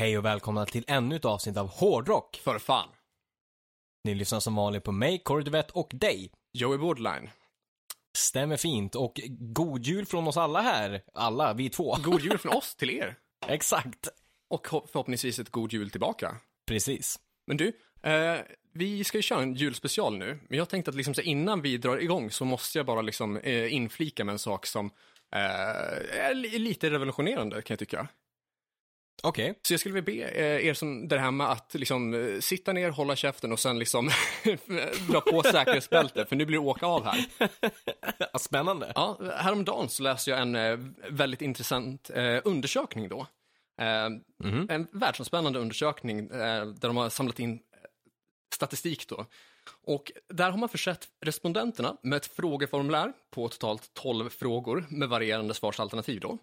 [0.00, 2.40] Hej och välkomna till ännu ett avsnitt av Hårdrock.
[2.44, 2.88] För fan.
[4.04, 6.32] Ni lyssnar som vanligt på mig, Kordivett och dig.
[6.52, 7.30] Joey Borderline.
[8.20, 11.02] Stämmer fint och god jul från oss alla här.
[11.14, 11.96] Alla, vi två.
[12.04, 13.16] God jul från oss till er.
[13.46, 14.08] Exakt.
[14.48, 16.36] Och förhoppningsvis ett god jul tillbaka.
[16.66, 17.18] Precis.
[17.46, 17.72] Men du,
[18.02, 18.40] eh,
[18.74, 20.38] vi ska ju köra en julspecial nu.
[20.48, 23.36] Men jag tänkte att liksom, så innan vi drar igång så måste jag bara liksom,
[23.36, 24.86] eh, inflika med en sak som
[25.32, 28.08] eh, är lite revolutionerande kan jag tycka.
[29.22, 29.50] Okej.
[29.50, 29.60] Okay.
[29.62, 32.90] Så jag skulle vilja be eh, er som där hemma att liksom eh, sitta ner,
[32.90, 34.10] hålla käften och sen liksom
[35.08, 37.26] dra på säkerhetsbältet, för nu blir det åka av här.
[38.38, 38.92] Spännande.
[38.94, 40.78] Ja, häromdagen så läste jag en eh,
[41.10, 42.10] väldigt intressant
[42.44, 43.26] undersökning då.
[43.80, 44.72] Mm -hmm.
[44.72, 47.60] En världsomspännande undersökning där de har samlat in
[48.54, 49.26] statistik då.
[49.86, 55.54] Och där har man försett respondenterna med ett frågeformulär på totalt 12 frågor med varierande
[55.54, 56.38] svarsalternativ då.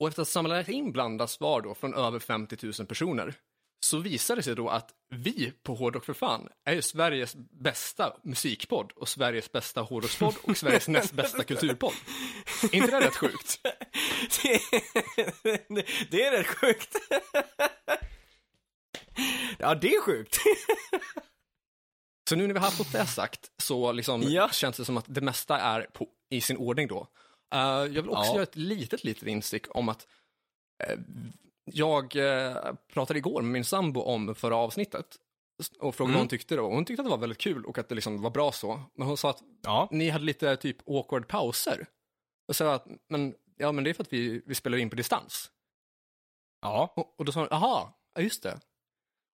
[0.00, 3.34] Och efter att ha samlat in blandade svar då från över 50 000 personer
[3.80, 8.16] så visar det sig då att vi på Hårdrock för fan är ju Sveriges bästa
[8.22, 11.92] musikpodd och Sveriges bästa hårdrockspodd och Sveriges näst bästa kulturpodd.
[12.62, 13.60] Är inte det rätt sjukt?
[14.42, 16.96] det, det är rätt sjukt.
[19.58, 20.36] ja, det är sjukt.
[22.28, 24.48] så nu när vi har fått det sagt så liksom ja.
[24.48, 27.08] känns det som att det mesta är på, i sin ordning då.
[27.54, 27.60] Uh,
[27.94, 28.34] jag vill också ja.
[28.34, 30.06] göra ett litet, litet instick om att
[30.90, 31.00] uh,
[31.64, 35.16] jag uh, pratade igår med min sambo om förra avsnittet
[35.78, 36.14] och frågade mm.
[36.14, 36.68] vad hon tyckte då.
[36.68, 38.82] Hon tyckte att det var väldigt kul och att det liksom var bra så.
[38.94, 39.88] Men hon sa att ja.
[39.90, 41.86] ni hade lite typ awkward pauser.
[42.48, 44.96] Och sa att, men, ja men det är för att vi, vi spelar in på
[44.96, 45.50] distans.
[46.62, 46.92] Ja.
[46.96, 48.60] Och, och då sa hon, aha, just det.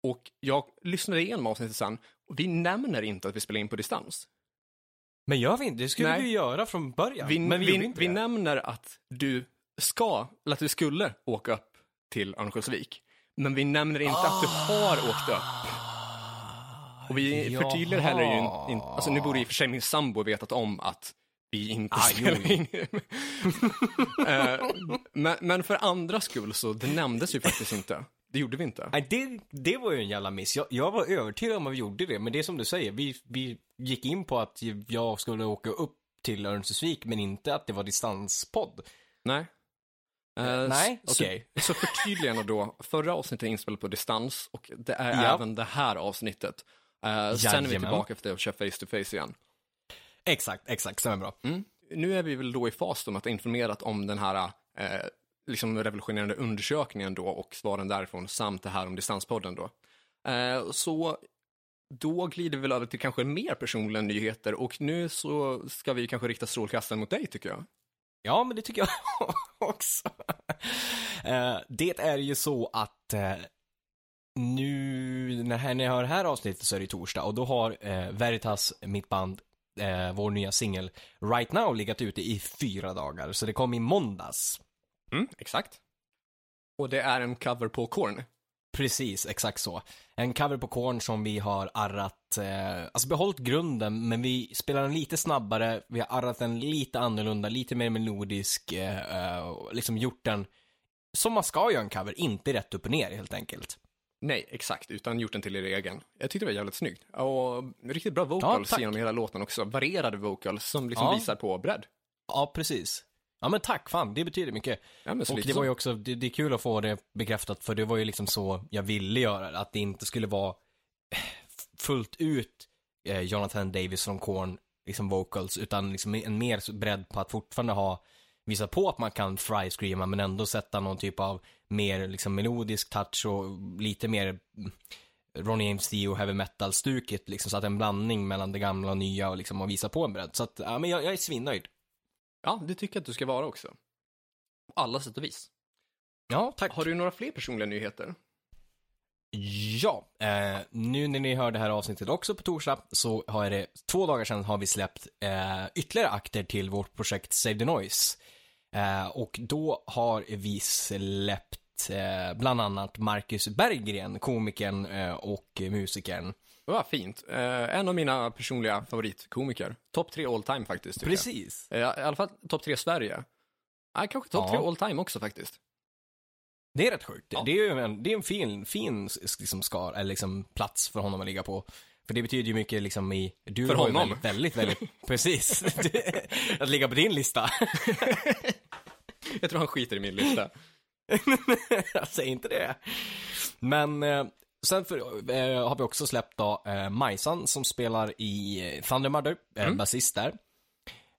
[0.02, 1.98] Och jag lyssnade igenom avsnittet sen
[2.28, 4.28] och vi nämner inte att vi spelar in på distans.
[5.30, 5.82] Men gör vi inte?
[5.82, 6.22] Det skulle Nej.
[6.22, 7.28] vi ju göra från början.
[7.28, 9.44] Vi, men vi, vi, vi nämner att du
[9.80, 11.68] ska, eller att du skulle åka upp
[12.12, 13.02] till Örnsköldsvik.
[13.36, 14.26] Men vi nämner inte ah.
[14.26, 15.70] att du har åkt upp.
[17.10, 17.62] Och vi Jaha.
[17.62, 18.38] förtydligar heller ju
[18.72, 21.12] inte, alltså nu borde i och för sig min sambo vetat om att
[21.50, 22.66] vi inte ah, spelar in.
[24.20, 28.04] uh, men, men, för andra skull så, det nämndes ju faktiskt inte.
[28.32, 28.88] Det gjorde vi inte.
[28.92, 30.56] Nej, det, det var ju en jävla miss.
[30.56, 32.92] Jag, jag var övertygad om att vi gjorde det, men det är som du säger,
[32.92, 37.66] vi, vi gick in på att jag skulle åka upp till Örnsköldsvik, men inte att
[37.66, 38.80] det var distanspodd.
[39.24, 39.46] Nej.
[40.40, 41.26] Uh, Nej, okej.
[41.26, 41.44] Okay.
[41.62, 45.34] Så, så förtydligande då, förra avsnittet är inspelat på distans och det är ja.
[45.34, 46.64] även det här avsnittet.
[47.06, 49.34] Uh, sen är vi tillbaka efter att köra face to face igen.
[50.24, 51.34] Exakt, exakt, stämmer bra.
[51.42, 51.64] Mm.
[51.90, 54.50] Nu är vi väl då i fas om att informerat om den här uh,
[55.46, 59.70] liksom revolutionerande undersökningen då och svaren därifrån samt det här om distanspodden då.
[60.28, 61.16] Eh, så
[61.94, 66.06] då glider vi väl över till kanske mer personliga nyheter och nu så ska vi
[66.06, 67.64] kanske rikta strålkastaren mot dig tycker jag.
[68.22, 68.88] Ja, men det tycker jag
[69.68, 70.08] också.
[71.24, 73.34] Eh, det är ju så att eh,
[74.34, 77.76] nu, när ni hör det här avsnittet så är det torsdag och då har
[78.12, 79.40] Veritas, mitt band,
[80.14, 80.90] vår nya singel
[81.20, 83.32] Right Now legat ute i fyra dagar.
[83.32, 84.60] Så det kom i måndags.
[85.12, 85.80] Mm, exakt.
[86.78, 88.22] Och det är en cover på Korn.
[88.72, 89.82] Precis, exakt så.
[90.16, 94.82] En cover på Korn som vi har arrat, eh, alltså behållit grunden, men vi spelar
[94.82, 99.98] den lite snabbare, vi har arrat den lite annorlunda, lite mer melodisk, eh, eh, liksom
[99.98, 100.46] gjort den
[101.12, 103.78] som man ska göra en cover, inte rätt upp och ner helt enkelt.
[104.20, 106.00] Nej, exakt, utan gjort den till er egen.
[106.18, 107.04] Jag tyckte det var jävligt snyggt.
[107.12, 109.64] Och riktigt bra vocals ja, genom hela låten också.
[109.64, 111.14] Varierade vocals som liksom ja.
[111.14, 111.86] visar på bredd.
[112.28, 113.04] Ja, precis.
[113.40, 114.80] Ja men tack, fan, det betyder mycket.
[115.04, 117.74] Ja, och det var ju också, det, det, är kul att få det bekräftat, för
[117.74, 120.54] det var ju liksom så jag ville göra det, att det inte skulle vara
[121.78, 122.68] fullt ut
[123.08, 127.72] eh, Jonathan Davis från Korn, liksom vocals, utan liksom en mer bredd på att fortfarande
[127.72, 128.04] ha,
[128.46, 132.90] visa på att man kan fry-screama, men ändå sätta någon typ av mer liksom melodisk
[132.90, 134.26] touch och lite mer
[134.56, 134.72] mm,
[135.38, 139.30] Ronnie James Dio heavy metal-stuket, liksom, så att en blandning mellan det gamla och nya
[139.30, 140.30] och liksom, och visa på en bredd.
[140.32, 141.68] Så att, ja men jag, jag är svinnöjd.
[142.42, 143.68] Ja, det tycker jag att du ska vara också.
[144.66, 145.50] På alla sätt och vis.
[146.28, 146.72] Ja, tack.
[146.72, 148.14] Har du några fler personliga nyheter?
[149.82, 153.66] Ja, eh, nu när ni hör det här avsnittet också på torsdag så har det
[153.86, 158.16] två dagar sedan har vi släppt eh, ytterligare akter till vårt projekt Save the Noise.
[158.72, 166.34] Eh, och då har vi släppt eh, bland annat Marcus Berggren, komikern eh, och musikern.
[166.70, 167.24] Vad fint.
[167.28, 169.76] Eh, en av mina personliga favoritkomiker.
[169.92, 171.04] Topp tre all time faktiskt.
[171.04, 171.68] Precis.
[171.70, 173.24] Eh, I alla fall topp tre Sverige.
[173.94, 175.54] Ja, kanske topp tre all time också faktiskt.
[176.74, 177.26] Det är rätt sjukt.
[177.28, 177.42] Ja.
[177.46, 179.08] Det är ju en, det är en fin, fin
[179.38, 181.64] liksom skar, eller liksom plats för honom att ligga på.
[182.06, 183.32] För det betyder ju mycket liksom i...
[183.44, 184.08] Du för honom?
[184.08, 185.64] Väldigt, väldigt, väldigt precis.
[186.60, 187.50] att ligga på din lista.
[189.40, 190.50] Jag tror han skiter i min lista.
[191.94, 192.74] jag säger inte det.
[193.58, 194.24] Men eh,
[194.66, 194.98] sen för,
[195.30, 199.76] eh, har vi också släppt då eh, Majsan som spelar i Thunder Mother, eh, mm.
[199.76, 200.34] basist där.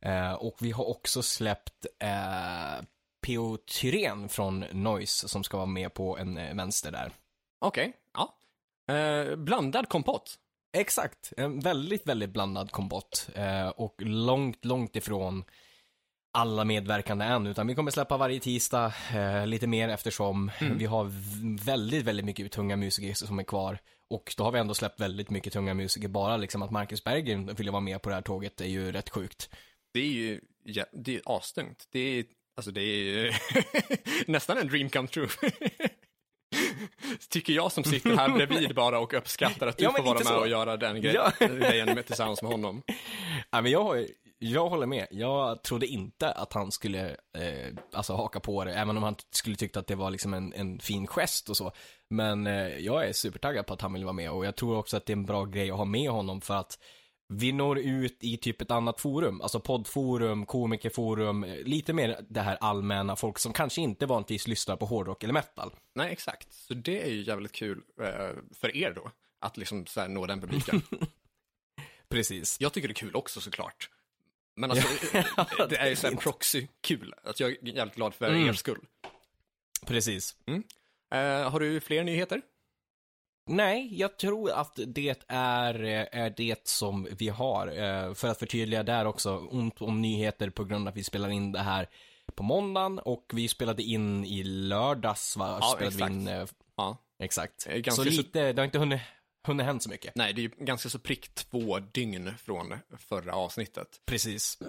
[0.02, 2.86] Eh, och vi har också släppt eh,
[3.22, 3.58] P.O.
[3.58, 7.14] Tyrén från Noise som ska vara med på en eh, vänster där.
[7.60, 7.94] Okej, okay.
[8.14, 8.38] ja.
[8.96, 10.36] Eh, blandad kompott.
[10.74, 13.30] Exakt, en väldigt, väldigt blandad kompott.
[13.36, 15.44] Eh, och långt, långt ifrån
[16.34, 20.78] alla medverkande än, utan vi kommer släppa varje tisdag eh, lite mer eftersom mm.
[20.78, 21.12] vi har
[21.66, 23.78] väldigt, väldigt mycket tunga musiker som är kvar.
[24.10, 27.56] Och då har vi ändå släppt väldigt mycket tunga musiker, bara liksom att Marcus Berggren
[27.56, 29.50] ville vara med på det här tåget är ju rätt sjukt.
[29.94, 31.88] Det är ju, ja, det är astungt.
[31.92, 32.26] Det är,
[32.58, 33.34] alltså det är ju
[34.28, 35.28] nästan en dream come true.
[37.30, 40.28] Tycker jag som sitter här bredvid bara och uppskattar att du ja, får vara med
[40.28, 40.40] så.
[40.40, 42.04] och göra den grejen ja.
[42.04, 42.82] tillsammans med honom.
[43.52, 44.06] Ja, men jag har
[44.44, 45.08] jag håller med.
[45.12, 49.56] Jag trodde inte att han skulle eh, alltså haka på det, även om han skulle
[49.56, 51.72] tyckt att det var liksom en, en fin gest och så.
[52.10, 54.98] Men eh, jag är supertaggad på att han vill vara med och jag tror också
[54.98, 56.80] att det är en bra grej att ha med honom för att
[57.34, 62.58] vi når ut i typ ett annat forum, alltså poddforum, komikerforum, lite mer det här
[62.62, 65.76] allmänna, folk som kanske inte vanligtvis lyssnar på hårdrock eller metal.
[65.96, 66.54] Nej, exakt.
[66.54, 70.42] Så det är ju jävligt kul eh, för er då, att liksom så nå den
[70.42, 70.82] publiken.
[72.10, 72.58] Precis.
[72.60, 73.90] Jag tycker det är kul också såklart.
[74.56, 74.88] Men alltså,
[75.70, 77.14] det är ju såhär proxy-kul.
[77.24, 78.48] Att jag är jävligt glad för mm.
[78.48, 78.80] er skull.
[79.86, 80.36] Precis.
[80.48, 80.64] Mm.
[81.16, 82.42] Uh, har du fler nyheter?
[83.50, 85.74] Nej, jag tror att det är,
[86.12, 87.68] är det som vi har.
[87.68, 91.30] Uh, för att förtydliga där också, ont om nyheter på grund av att vi spelar
[91.30, 91.90] in det här
[92.36, 95.58] på måndagen och vi spelade in i lördags, va?
[95.62, 96.12] Ja, spelade exakt.
[96.12, 96.48] In, uh,
[96.78, 96.98] ja.
[97.20, 97.68] Exakt.
[97.92, 99.02] Så lite, det har inte hunnit
[99.44, 100.16] hunnit hänt så mycket.
[100.16, 104.02] Nej, det är ju ganska så prick två dygn från förra avsnittet.
[104.06, 104.60] Precis.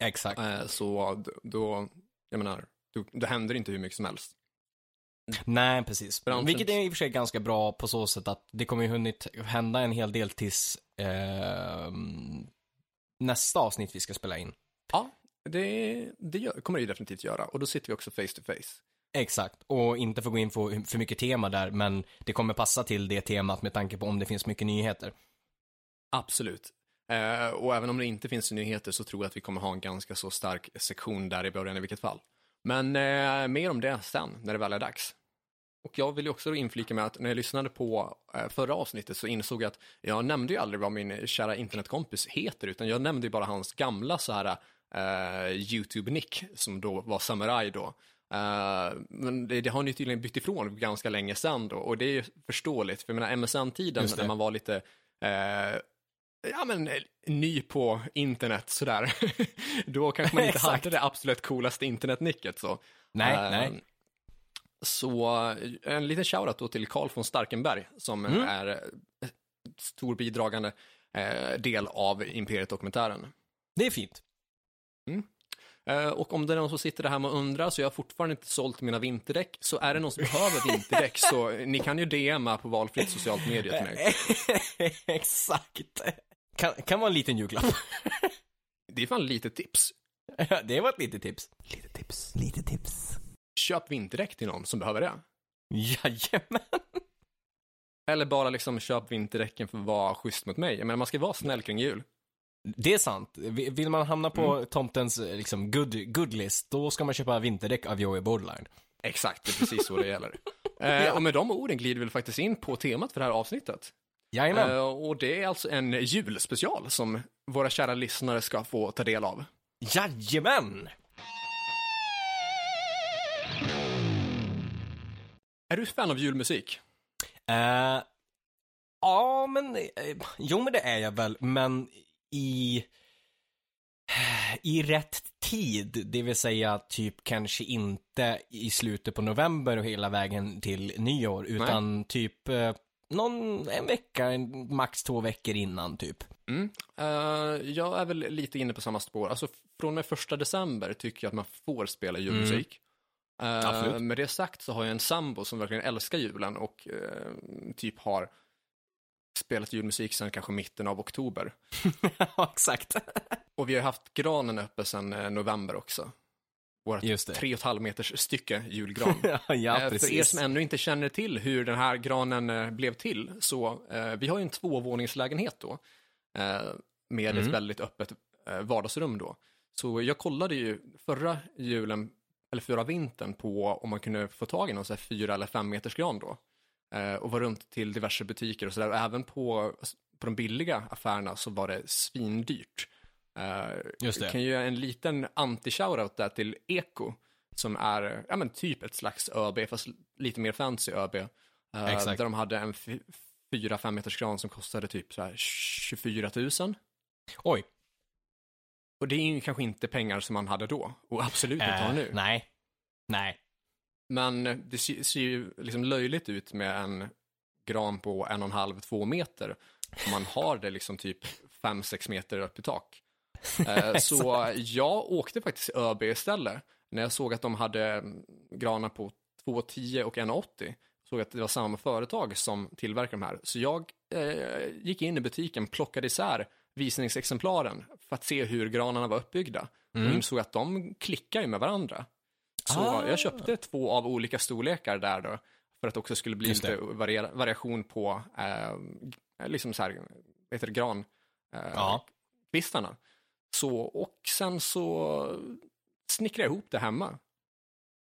[0.00, 0.38] Exakt.
[0.38, 1.88] Eh, så då,
[2.30, 4.32] jag menar, då, då händer inte hur mycket som helst.
[5.44, 6.24] Nej, precis.
[6.24, 6.46] Branschen...
[6.46, 8.88] Vilket är i och för sig ganska bra på så sätt att det kommer ju
[8.88, 11.90] hunnit hända en hel del tills eh,
[13.20, 14.52] nästa avsnitt vi ska spela in.
[14.92, 15.10] Ja,
[15.50, 17.44] det, det gör, kommer det ju definitivt göra.
[17.44, 18.82] Och då sitter vi också face to face.
[19.16, 22.84] Exakt, och inte få gå in på för mycket tema där, men det kommer passa
[22.84, 25.12] till det temat med tanke på om det finns mycket nyheter.
[26.16, 26.72] Absolut.
[27.12, 29.72] Eh, och även om det inte finns nyheter så tror jag att vi kommer ha
[29.72, 32.20] en ganska så stark sektion där i början i vilket fall.
[32.64, 35.14] Men eh, mer om det sen, när det väl är dags.
[35.84, 39.16] Och jag vill ju också inflika med att när jag lyssnade på eh, förra avsnittet
[39.16, 43.00] så insåg jag att jag nämnde ju aldrig vad min kära internetkompis heter, utan jag
[43.00, 44.56] nämnde ju bara hans gamla så här
[44.94, 47.94] eh, YouTube-nick, som då var Samurai då.
[48.34, 52.04] Uh, men det, det, har ni tydligen bytt ifrån ganska länge sedan då och det
[52.04, 54.76] är ju förståeligt för jag menar MSN-tiden när man var lite
[55.24, 55.80] uh,
[56.50, 56.90] ja men
[57.26, 59.12] ny på internet sådär
[59.86, 62.78] då kanske man inte hade det absolut coolaste internetnicket så.
[63.12, 63.84] Nej, uh, nej.
[64.82, 65.26] Så
[65.82, 68.42] en liten shoutout då till Carl von Starkenberg som mm.
[68.42, 68.84] är
[69.78, 70.72] stor bidragande
[71.58, 73.32] del av Imperiet-dokumentären.
[73.76, 74.22] Det är fint.
[75.10, 75.22] Mm.
[75.90, 78.32] Eh, och om det är någon som sitter här och undrar så jag har fortfarande
[78.32, 79.56] inte sålt mina vinterdäck.
[79.60, 83.48] Så är det någon som behöver vinterdäck så ni kan ju DMa på valfritt socialt
[83.48, 84.14] medie till mig.
[85.06, 86.02] Exakt.
[86.56, 87.64] Kan, kan vara en liten julklapp.
[88.92, 89.92] det är fan lite tips.
[90.64, 91.50] det var ett litet tips.
[91.70, 92.34] Lite tips.
[92.34, 93.18] Lite tips.
[93.60, 95.12] Köp vinterdäck till någon som behöver det.
[95.74, 96.60] Jajamän.
[98.10, 100.84] Eller bara liksom köp vinterdäcken för att vara schysst mot mig.
[100.84, 102.02] Men man ska vara snäll kring jul.
[102.76, 103.30] Det är sant.
[103.70, 104.66] Vill man hamna på mm.
[104.66, 108.68] tomtens liksom, good, good list, då ska man köpa vinterdäck av Joey Borderline.
[109.02, 110.34] Exakt, det är precis så det gäller.
[110.80, 113.92] eh, och med de orden glider vi faktiskt in på temat för det här avsnittet.
[114.32, 114.70] Jajamän.
[114.70, 117.20] Eh, och det är alltså en julspecial som
[117.50, 119.44] våra kära lyssnare ska få ta del av.
[119.80, 120.88] Jajamän!
[125.68, 126.80] Är du fan av julmusik?
[127.50, 128.02] Uh,
[129.00, 129.82] ja, men, uh,
[130.38, 131.88] jo men det är jag väl, men
[132.36, 132.84] i
[134.62, 140.08] i rätt tid, det vill säga typ kanske inte i slutet på november och hela
[140.08, 142.04] vägen till nyår, utan Nej.
[142.08, 142.74] typ eh,
[143.10, 144.38] någon, en vecka,
[144.70, 146.24] max två veckor innan typ.
[146.48, 146.70] Mm.
[147.00, 149.48] Uh, jag är väl lite inne på samma spår, alltså
[149.80, 152.80] från och med första december tycker jag att man får spela julmusik.
[153.42, 153.94] Mm.
[153.94, 157.72] Uh, med det sagt så har jag en sambo som verkligen älskar julen och uh,
[157.76, 158.30] typ har
[159.46, 161.54] spelat julmusik sedan kanske mitten av oktober.
[162.36, 162.96] ja, exakt.
[163.54, 166.10] och vi har haft granen uppe sedan eh, november också.
[166.84, 167.00] vårt
[167.34, 169.14] tre och ett halv meters stycke julgran.
[169.48, 172.94] ja, eh, För er som ännu inte känner till hur den här granen eh, blev
[172.94, 173.80] till, så
[174.18, 175.78] vi har ju en tvåvåningslägenhet då,
[177.08, 177.42] med mm.
[177.42, 178.12] ett väldigt öppet
[178.62, 179.36] vardagsrum då.
[179.80, 182.10] Så jag kollade ju förra julen,
[182.52, 185.46] eller förra vintern, på om man kunde få tag i någon så här fyra eller
[185.46, 186.38] fem meters gran då.
[186.94, 188.90] Eh, och var runt till diverse butiker och sådär.
[188.90, 189.74] Även på,
[190.18, 192.88] på de billiga affärerna så var det svindyrt.
[193.38, 194.30] Uh, Just det.
[194.30, 197.14] kan ju göra en liten anti-shoutout där till Eko,
[197.56, 199.86] som är ja, men typ ett slags ÖB, fast
[200.18, 201.14] lite mer fancy ÖB.
[201.14, 201.28] Uh,
[201.72, 202.72] Där de hade en
[203.52, 206.74] 4-5 meters kran som kostade typ så här 24 000.
[207.44, 207.64] Oj.
[209.00, 212.10] Och det är kanske inte pengar som man hade då, och absolut inte har nu.
[212.14, 212.44] Nej.
[213.08, 213.38] Nej.
[214.08, 217.08] Men det ser ju liksom löjligt ut med en
[217.66, 219.56] gran på en och en halv, två meter.
[220.06, 221.26] Om man har det liksom typ
[221.62, 223.02] fem, sex meter upp i tak.
[223.66, 226.62] Eh, så jag åkte faktiskt ÖB istället.
[226.90, 228.04] När jag såg att de hade
[228.50, 229.10] granar på
[229.46, 230.74] 2,10 och 1,80.
[231.08, 233.40] Såg att det var samma företag som tillverkar de här.
[233.42, 239.08] Så jag eh, gick in i butiken, plockade isär visningsexemplaren för att se hur granarna
[239.08, 239.68] var uppbyggda.
[239.94, 240.08] Mm.
[240.08, 242.06] Och insåg att de klickar ju med varandra.
[242.68, 243.08] Så ah.
[243.08, 245.38] jag köpte två av olika storlekar där då.
[245.80, 246.76] För att det också skulle bli lite
[247.32, 248.76] variation på eh,
[249.46, 250.00] liksom så här,
[250.50, 251.04] heter det, gran,
[251.54, 252.06] eh, ja.
[252.50, 252.96] kvistarna.
[253.54, 255.40] Så, och sen så
[256.10, 257.18] snickrade jag ihop det hemma.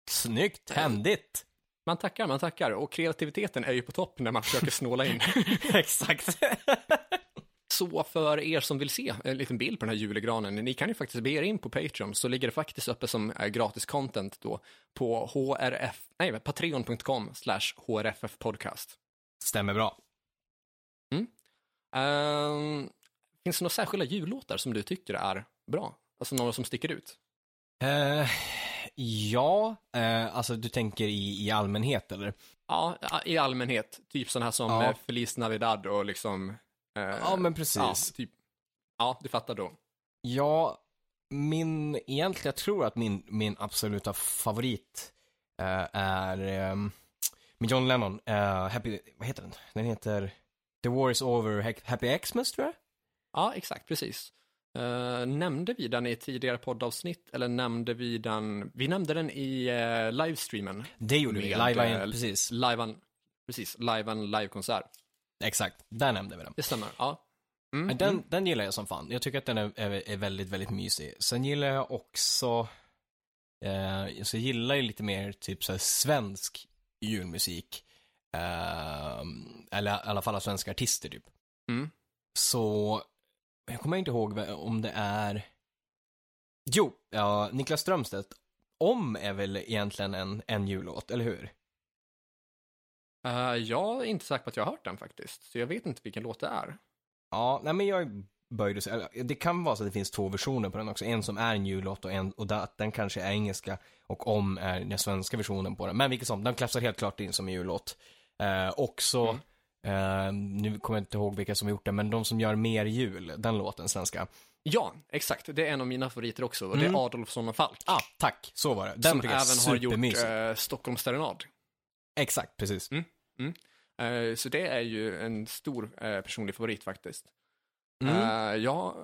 [0.10, 1.46] Snyggt, händigt.
[1.86, 2.72] Man tackar, man tackar.
[2.72, 5.20] Och kreativiteten är ju på topp när man försöker snåla in.
[5.74, 6.38] Exakt.
[7.74, 10.88] så för er som vill se en liten bild på den här julegranen, ni kan
[10.88, 14.42] ju faktiskt be er in på Patreon, så ligger det faktiskt uppe som gratis content
[14.42, 14.60] då
[14.94, 18.98] på hrf, nej, patreon.com slash hrffpodcast.
[19.44, 19.98] Stämmer bra.
[21.16, 21.28] Mm.
[21.96, 22.90] Um,
[23.44, 25.98] Finns det några särskilda jullåtar som du tycker är bra?
[26.20, 27.18] Alltså några som sticker ut?
[27.84, 28.28] Uh,
[29.32, 32.34] ja, uh, alltså du tänker i, i allmänhet eller?
[32.68, 34.00] Ja, i allmänhet.
[34.10, 34.94] Typ sådana här som ja.
[35.06, 36.54] Feliz Navidad och liksom.
[36.98, 37.76] Uh, ja, men precis.
[37.76, 38.30] Ja, typ.
[38.98, 39.72] ja, du fattar då.
[40.22, 40.78] Ja,
[41.30, 45.14] min, egentligen, jag tror att min, min absoluta favorit
[45.58, 46.92] är um,
[47.58, 48.20] med John Lennon,
[48.72, 49.54] Happy, vad heter den?
[49.74, 50.32] Den heter
[50.84, 52.76] The War is over, Happy Xmas tror jag?
[53.34, 54.34] Ja, exakt, precis.
[54.78, 59.72] Uh, nämnde vi den i tidigare poddavsnitt eller nämnde vi den, vi nämnde den i
[59.72, 60.86] uh, livestreamen.
[60.98, 62.52] Det gjorde vi, live uh, precis.
[62.52, 62.96] Livean,
[63.46, 64.90] precis, livean livekonsert.
[65.44, 66.54] Exakt, där nämnde vi den.
[66.56, 67.24] Det stämmer, ja.
[67.76, 68.24] Mm, den, mm.
[68.28, 69.08] den gillar jag som fan.
[69.12, 71.14] Jag tycker att den är, är, är väldigt, väldigt mysig.
[71.20, 72.68] Sen gillar jag också,
[73.66, 76.68] eh, så jag gillar ju lite mer typ så svensk
[77.02, 77.84] julmusik.
[78.38, 79.22] Eh,
[79.72, 81.26] eller i alla fall svenska artister typ.
[81.70, 81.90] Mm.
[82.40, 83.02] Så
[83.72, 85.46] jag kommer inte ihåg om det är,
[86.72, 88.34] jo, ja, Niklas Strömstedt,
[88.80, 91.54] Om är väl egentligen en, en jullåt, eller hur?
[93.28, 95.86] Uh, jag är inte säker på att jag har hört den faktiskt, så jag vet
[95.86, 96.78] inte vilken låt det är.
[97.32, 98.24] Ja, nej men jag är
[98.56, 101.24] böjd säga, det kan vara så att det finns två versioner på den också, en
[101.24, 104.80] som är en jullåt och en, och att den kanske är engelska och om är
[104.80, 105.98] den svenska versionen på den.
[105.98, 107.98] Men vilket som, den klassar helt klart in som en jullåt.
[108.44, 109.40] Uh, också, mm
[109.88, 112.56] Uh, nu kommer jag inte ihåg vilka som har gjort det, men de som gör
[112.56, 114.28] Mer jul, den låten, svenska.
[114.64, 115.56] Ja, exakt.
[115.56, 116.66] Det är en av mina favoriter också.
[116.66, 116.80] Och mm.
[116.80, 117.02] det är mm.
[117.02, 117.80] Adolfsson och Falk.
[117.86, 118.52] Ah, tack.
[118.54, 118.94] Så var det.
[118.96, 121.44] Den som även har gjort uh, Stockholms serenad.
[122.20, 122.92] Exakt, precis.
[122.92, 123.04] Mm.
[123.40, 123.54] Mm.
[124.02, 127.26] Uh, så det är ju en stor uh, personlig favorit faktiskt.
[128.04, 128.62] Mm.
[128.62, 128.96] jag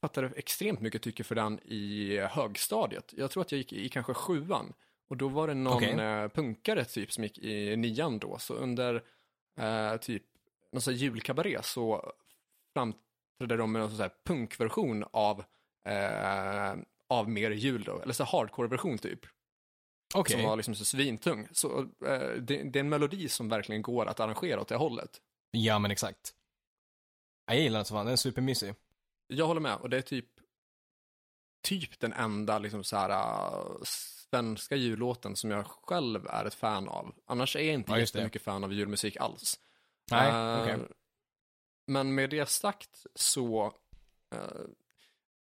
[0.00, 3.14] fattade extremt mycket tycke för den i högstadiet.
[3.16, 4.72] Jag tror att jag gick i kanske sjuan.
[5.08, 6.28] Och då var det någon okay.
[6.28, 8.38] punkare typ som gick i nian då.
[8.38, 9.02] Så under
[9.56, 10.22] eh, typ
[10.72, 12.12] någon sån här julkabaré så
[12.74, 15.44] framträdde de med någon sån här punkversion av,
[15.86, 16.74] eh,
[17.08, 19.20] av mer jul då, eller så hardcore-version typ.
[20.14, 20.36] Okay.
[20.36, 21.48] Som var liksom så svintung.
[21.52, 25.20] Så eh, det, det, är en melodi som verkligen går att arrangera åt det hållet.
[25.50, 26.34] Ja, men exakt.
[27.46, 28.74] Jag gillar den så fan, den är supermysig.
[29.26, 30.26] Jag håller med, och det är typ
[31.62, 36.88] typ den enda liksom så här uh, svenska jullåten som jag själv är ett fan
[36.88, 37.14] av.
[37.26, 39.60] Annars är jag inte ja, jättemycket fan av julmusik alls.
[40.10, 40.78] Nej, uh, okay.
[41.86, 43.66] Men med det sagt så
[44.34, 44.66] uh,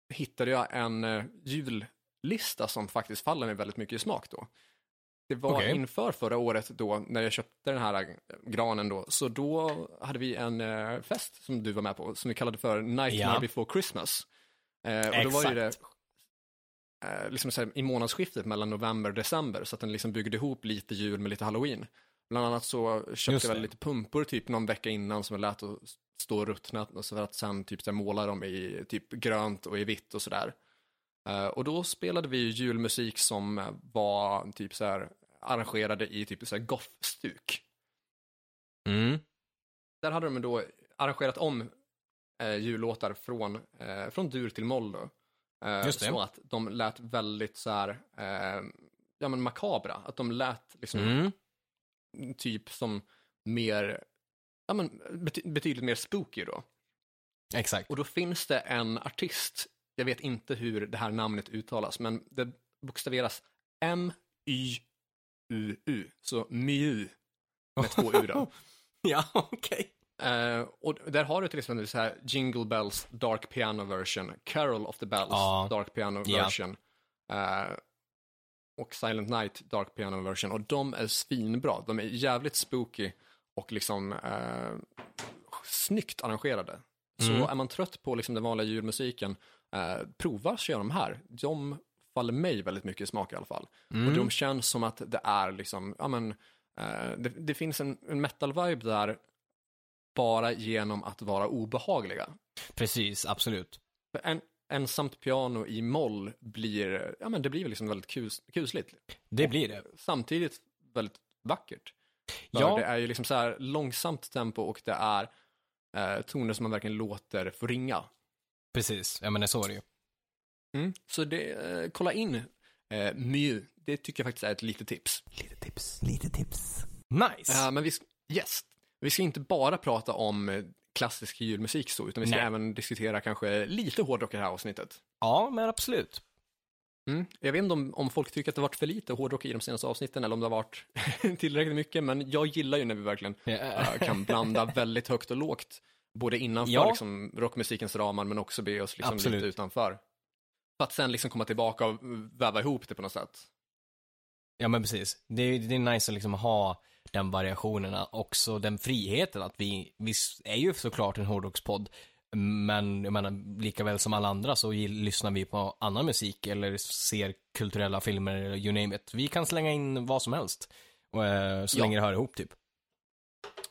[0.08, 1.24] hittade jag en uh,
[2.28, 4.46] jullista som faktiskt faller mig väldigt mycket i smak då.
[5.28, 5.74] Det var okay.
[5.74, 8.16] inför förra året då, när jag köpte den här
[8.46, 10.62] granen då, så då hade vi en
[11.02, 13.40] fest som du var med på, som vi kallade för Nightmare ja.
[13.40, 14.26] before Christmas.
[14.86, 15.70] Eh, och då var ju det
[17.04, 20.64] eh, liksom här, i månadsskiftet mellan november och december så att den liksom byggde ihop
[20.64, 21.86] lite jul med lite halloween.
[22.30, 25.62] Bland annat så köpte jag väl lite pumpor typ någon vecka innan som jag lät
[25.62, 25.78] att
[26.22, 29.78] stå ruttna och så för att sen typ så måla dem i typ grönt och
[29.78, 30.54] i vitt och sådär.
[31.28, 36.56] Uh, och då spelade vi julmusik som var typ så här arrangerade i typ så
[36.56, 37.62] här goth-stuk.
[38.88, 39.18] Mm.
[40.02, 40.62] Där hade de då
[40.96, 41.70] arrangerat om
[42.42, 45.10] eh, jullåtar från, eh, från dur till moll då.
[45.66, 48.62] Eh, så att de lät väldigt så här, eh,
[49.18, 49.94] ja men makabra.
[49.94, 52.34] Att de lät liksom mm.
[52.34, 53.02] typ som
[53.44, 54.04] mer,
[54.66, 56.62] ja men bety betydligt mer spooky då.
[57.54, 57.90] Exakt.
[57.90, 59.66] Och då finns det en artist,
[59.98, 62.48] jag vet inte hur det här namnet uttalas, men det
[62.86, 63.42] bokstaveras
[63.84, 64.90] M-Y-U-U,
[66.20, 67.08] så Myu
[67.80, 68.52] med två U då.
[69.02, 69.50] ja, okej.
[69.56, 69.84] Okay.
[70.58, 74.86] Uh, och där har du till exempel så här Jingle Bells Dark Piano Version, Carol
[74.86, 76.76] of the Bells uh, Dark Piano Version
[77.32, 77.70] yeah.
[77.70, 77.76] uh,
[78.80, 81.84] och Silent Night Dark Piano Version och de är svinbra.
[81.86, 83.12] De är jävligt spooky
[83.54, 84.78] och liksom uh,
[85.64, 86.72] snyggt arrangerade.
[87.22, 87.40] Mm.
[87.40, 89.36] Så är man trött på liksom den vanliga julmusiken,
[89.76, 91.20] uh, prova att köra de här.
[91.28, 91.78] De
[92.14, 93.66] faller mig väldigt mycket i smak i alla fall.
[93.94, 94.08] Mm.
[94.08, 96.34] Och de känns som att det är liksom, ja men,
[97.16, 99.18] det, det, finns en, en metal-vibe där
[100.14, 102.28] bara genom att vara obehagliga.
[102.74, 103.80] Precis, absolut.
[104.22, 108.94] En, ensamt piano i moll blir, ja men det blir liksom väldigt kus, kusligt.
[109.28, 109.82] Det och blir det.
[109.96, 110.60] Samtidigt
[110.94, 111.94] väldigt vackert.
[112.30, 112.76] För ja.
[112.76, 115.30] Det är ju liksom så här långsamt tempo och det är
[115.96, 118.04] eh, toner som man verkligen låter få ringa.
[118.74, 119.80] Precis, ja men det så är det ju.
[120.76, 120.94] Mm.
[121.10, 125.24] Så det, eh, kolla in eh, Mew, det tycker jag faktiskt är ett litet tips.
[125.42, 126.84] Lite tips, lite tips.
[127.10, 127.52] Nice.
[127.52, 127.90] Ja, men vi,
[128.32, 128.60] yes,
[129.00, 132.46] vi ska inte bara prata om eh, klassisk julmusik så, utan vi ska Nej.
[132.46, 134.98] även diskutera kanske lite hårdrock i det här avsnittet.
[135.20, 136.22] Ja, men absolut.
[137.08, 137.26] Mm.
[137.40, 139.52] Jag vet inte om, om folk tycker att det har varit för lite hårdrock i
[139.52, 140.84] de senaste avsnitten eller om det har varit
[141.38, 143.94] tillräckligt mycket, men jag gillar ju när vi verkligen yeah.
[143.94, 145.82] uh, kan blanda väldigt högt och lågt,
[146.18, 146.88] både innanför ja.
[146.88, 149.98] liksom, rockmusikens ramar men också be oss liksom, lite utanför.
[150.76, 151.98] För att sen liksom komma tillbaka och
[152.32, 153.38] väva ihop det på något sätt.
[154.58, 155.16] Ja men precis.
[155.28, 159.92] Det är, det är nice att liksom ha den variationen, också den friheten att vi,
[159.98, 160.12] vi
[160.44, 161.88] är ju såklart en hårdrockspodd,
[162.36, 166.76] men jag menar, lika väl som alla andra så lyssnar vi på annan musik eller
[166.76, 169.14] ser kulturella filmer, you name it.
[169.14, 170.72] Vi kan slänga in vad som helst,
[171.14, 171.82] eh, så ja.
[171.82, 172.50] länge det hör ihop typ.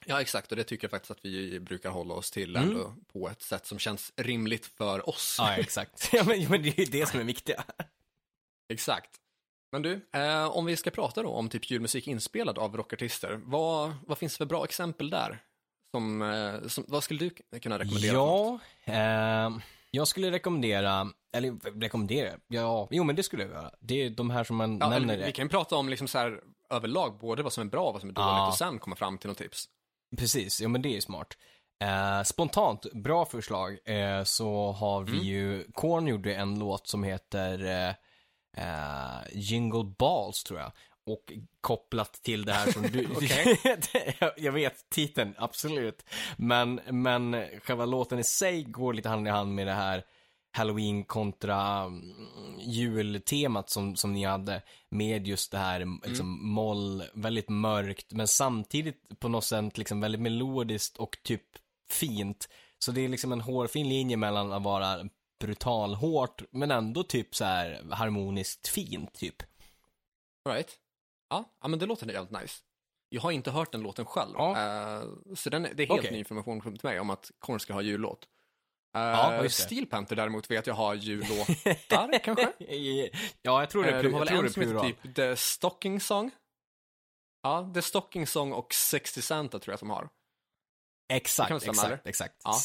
[0.10, 2.70] Ja, exakt, och det tycker jag faktiskt att vi brukar hålla oss till mm.
[2.70, 5.36] ändå på ett sätt som känns rimligt för oss.
[5.40, 6.10] Ja, exakt.
[6.14, 7.56] ja, men, men det är ju det som är viktigt.
[8.70, 9.12] exakt.
[9.72, 13.94] Men du, eh, om vi ska prata då om typ julmusik inspelad av rockartister, vad,
[14.06, 15.44] vad finns det för bra exempel där?
[15.92, 18.14] Som, eh, som, vad skulle du kunna rekommendera?
[18.14, 19.58] Ja, eh,
[19.92, 23.72] jag skulle rekommendera, eller rekommendera, ja, jo men det skulle jag göra.
[23.80, 25.26] Det är de här som man ja, nämner.
[25.26, 27.94] Vi kan ju prata om liksom så här överlag, både vad som är bra och
[27.94, 28.48] vad som är dåligt ja.
[28.48, 29.70] och sen komma fram till något tips.
[30.18, 31.38] Precis, ja men det är smart.
[31.84, 35.24] Eh, spontant, bra förslag, eh, så har vi mm.
[35.24, 37.94] ju, Korn gjorde en låt som heter eh,
[38.58, 40.72] uh, Jingle Balls tror jag.
[41.06, 43.08] Och kopplat till det här som du...
[44.38, 46.06] jag vet titeln, absolut.
[46.38, 50.04] Men, men själva låten i sig går lite hand i hand med det här
[50.58, 54.62] Halloween kontra mm, jultemat som, som ni hade.
[54.90, 56.48] Med just det här liksom, mm.
[56.48, 61.44] moll, väldigt mörkt, men samtidigt på något sätt liksom väldigt melodiskt och typ
[61.90, 62.50] fint.
[62.80, 67.46] Så det är liksom en hårfin linje mellan att vara brutalhårt, men ändå typ så
[67.46, 69.44] här harmoniskt fint, typ.
[70.50, 70.78] Right.
[71.30, 72.64] Ja, ja men det låter jävligt nice.
[73.10, 75.02] Jag har inte hört den låten själv, ja.
[75.04, 76.12] uh, så den, det är helt okay.
[76.12, 78.28] ny information till mig om att Korn ska ha jullåt.
[78.98, 82.54] Uh, ja, Steel Panther däremot vet jag har jullåtar, kanske?
[83.42, 83.98] Ja, jag tror det.
[83.98, 86.32] Uh, de har väl en som heter typ The Stocking Song?
[87.44, 90.10] Ja, The Stocking Song och Sexty Santa tror jag att de har.
[91.14, 92.36] Exakt, exakt, exakt.
[92.44, 92.56] Ja.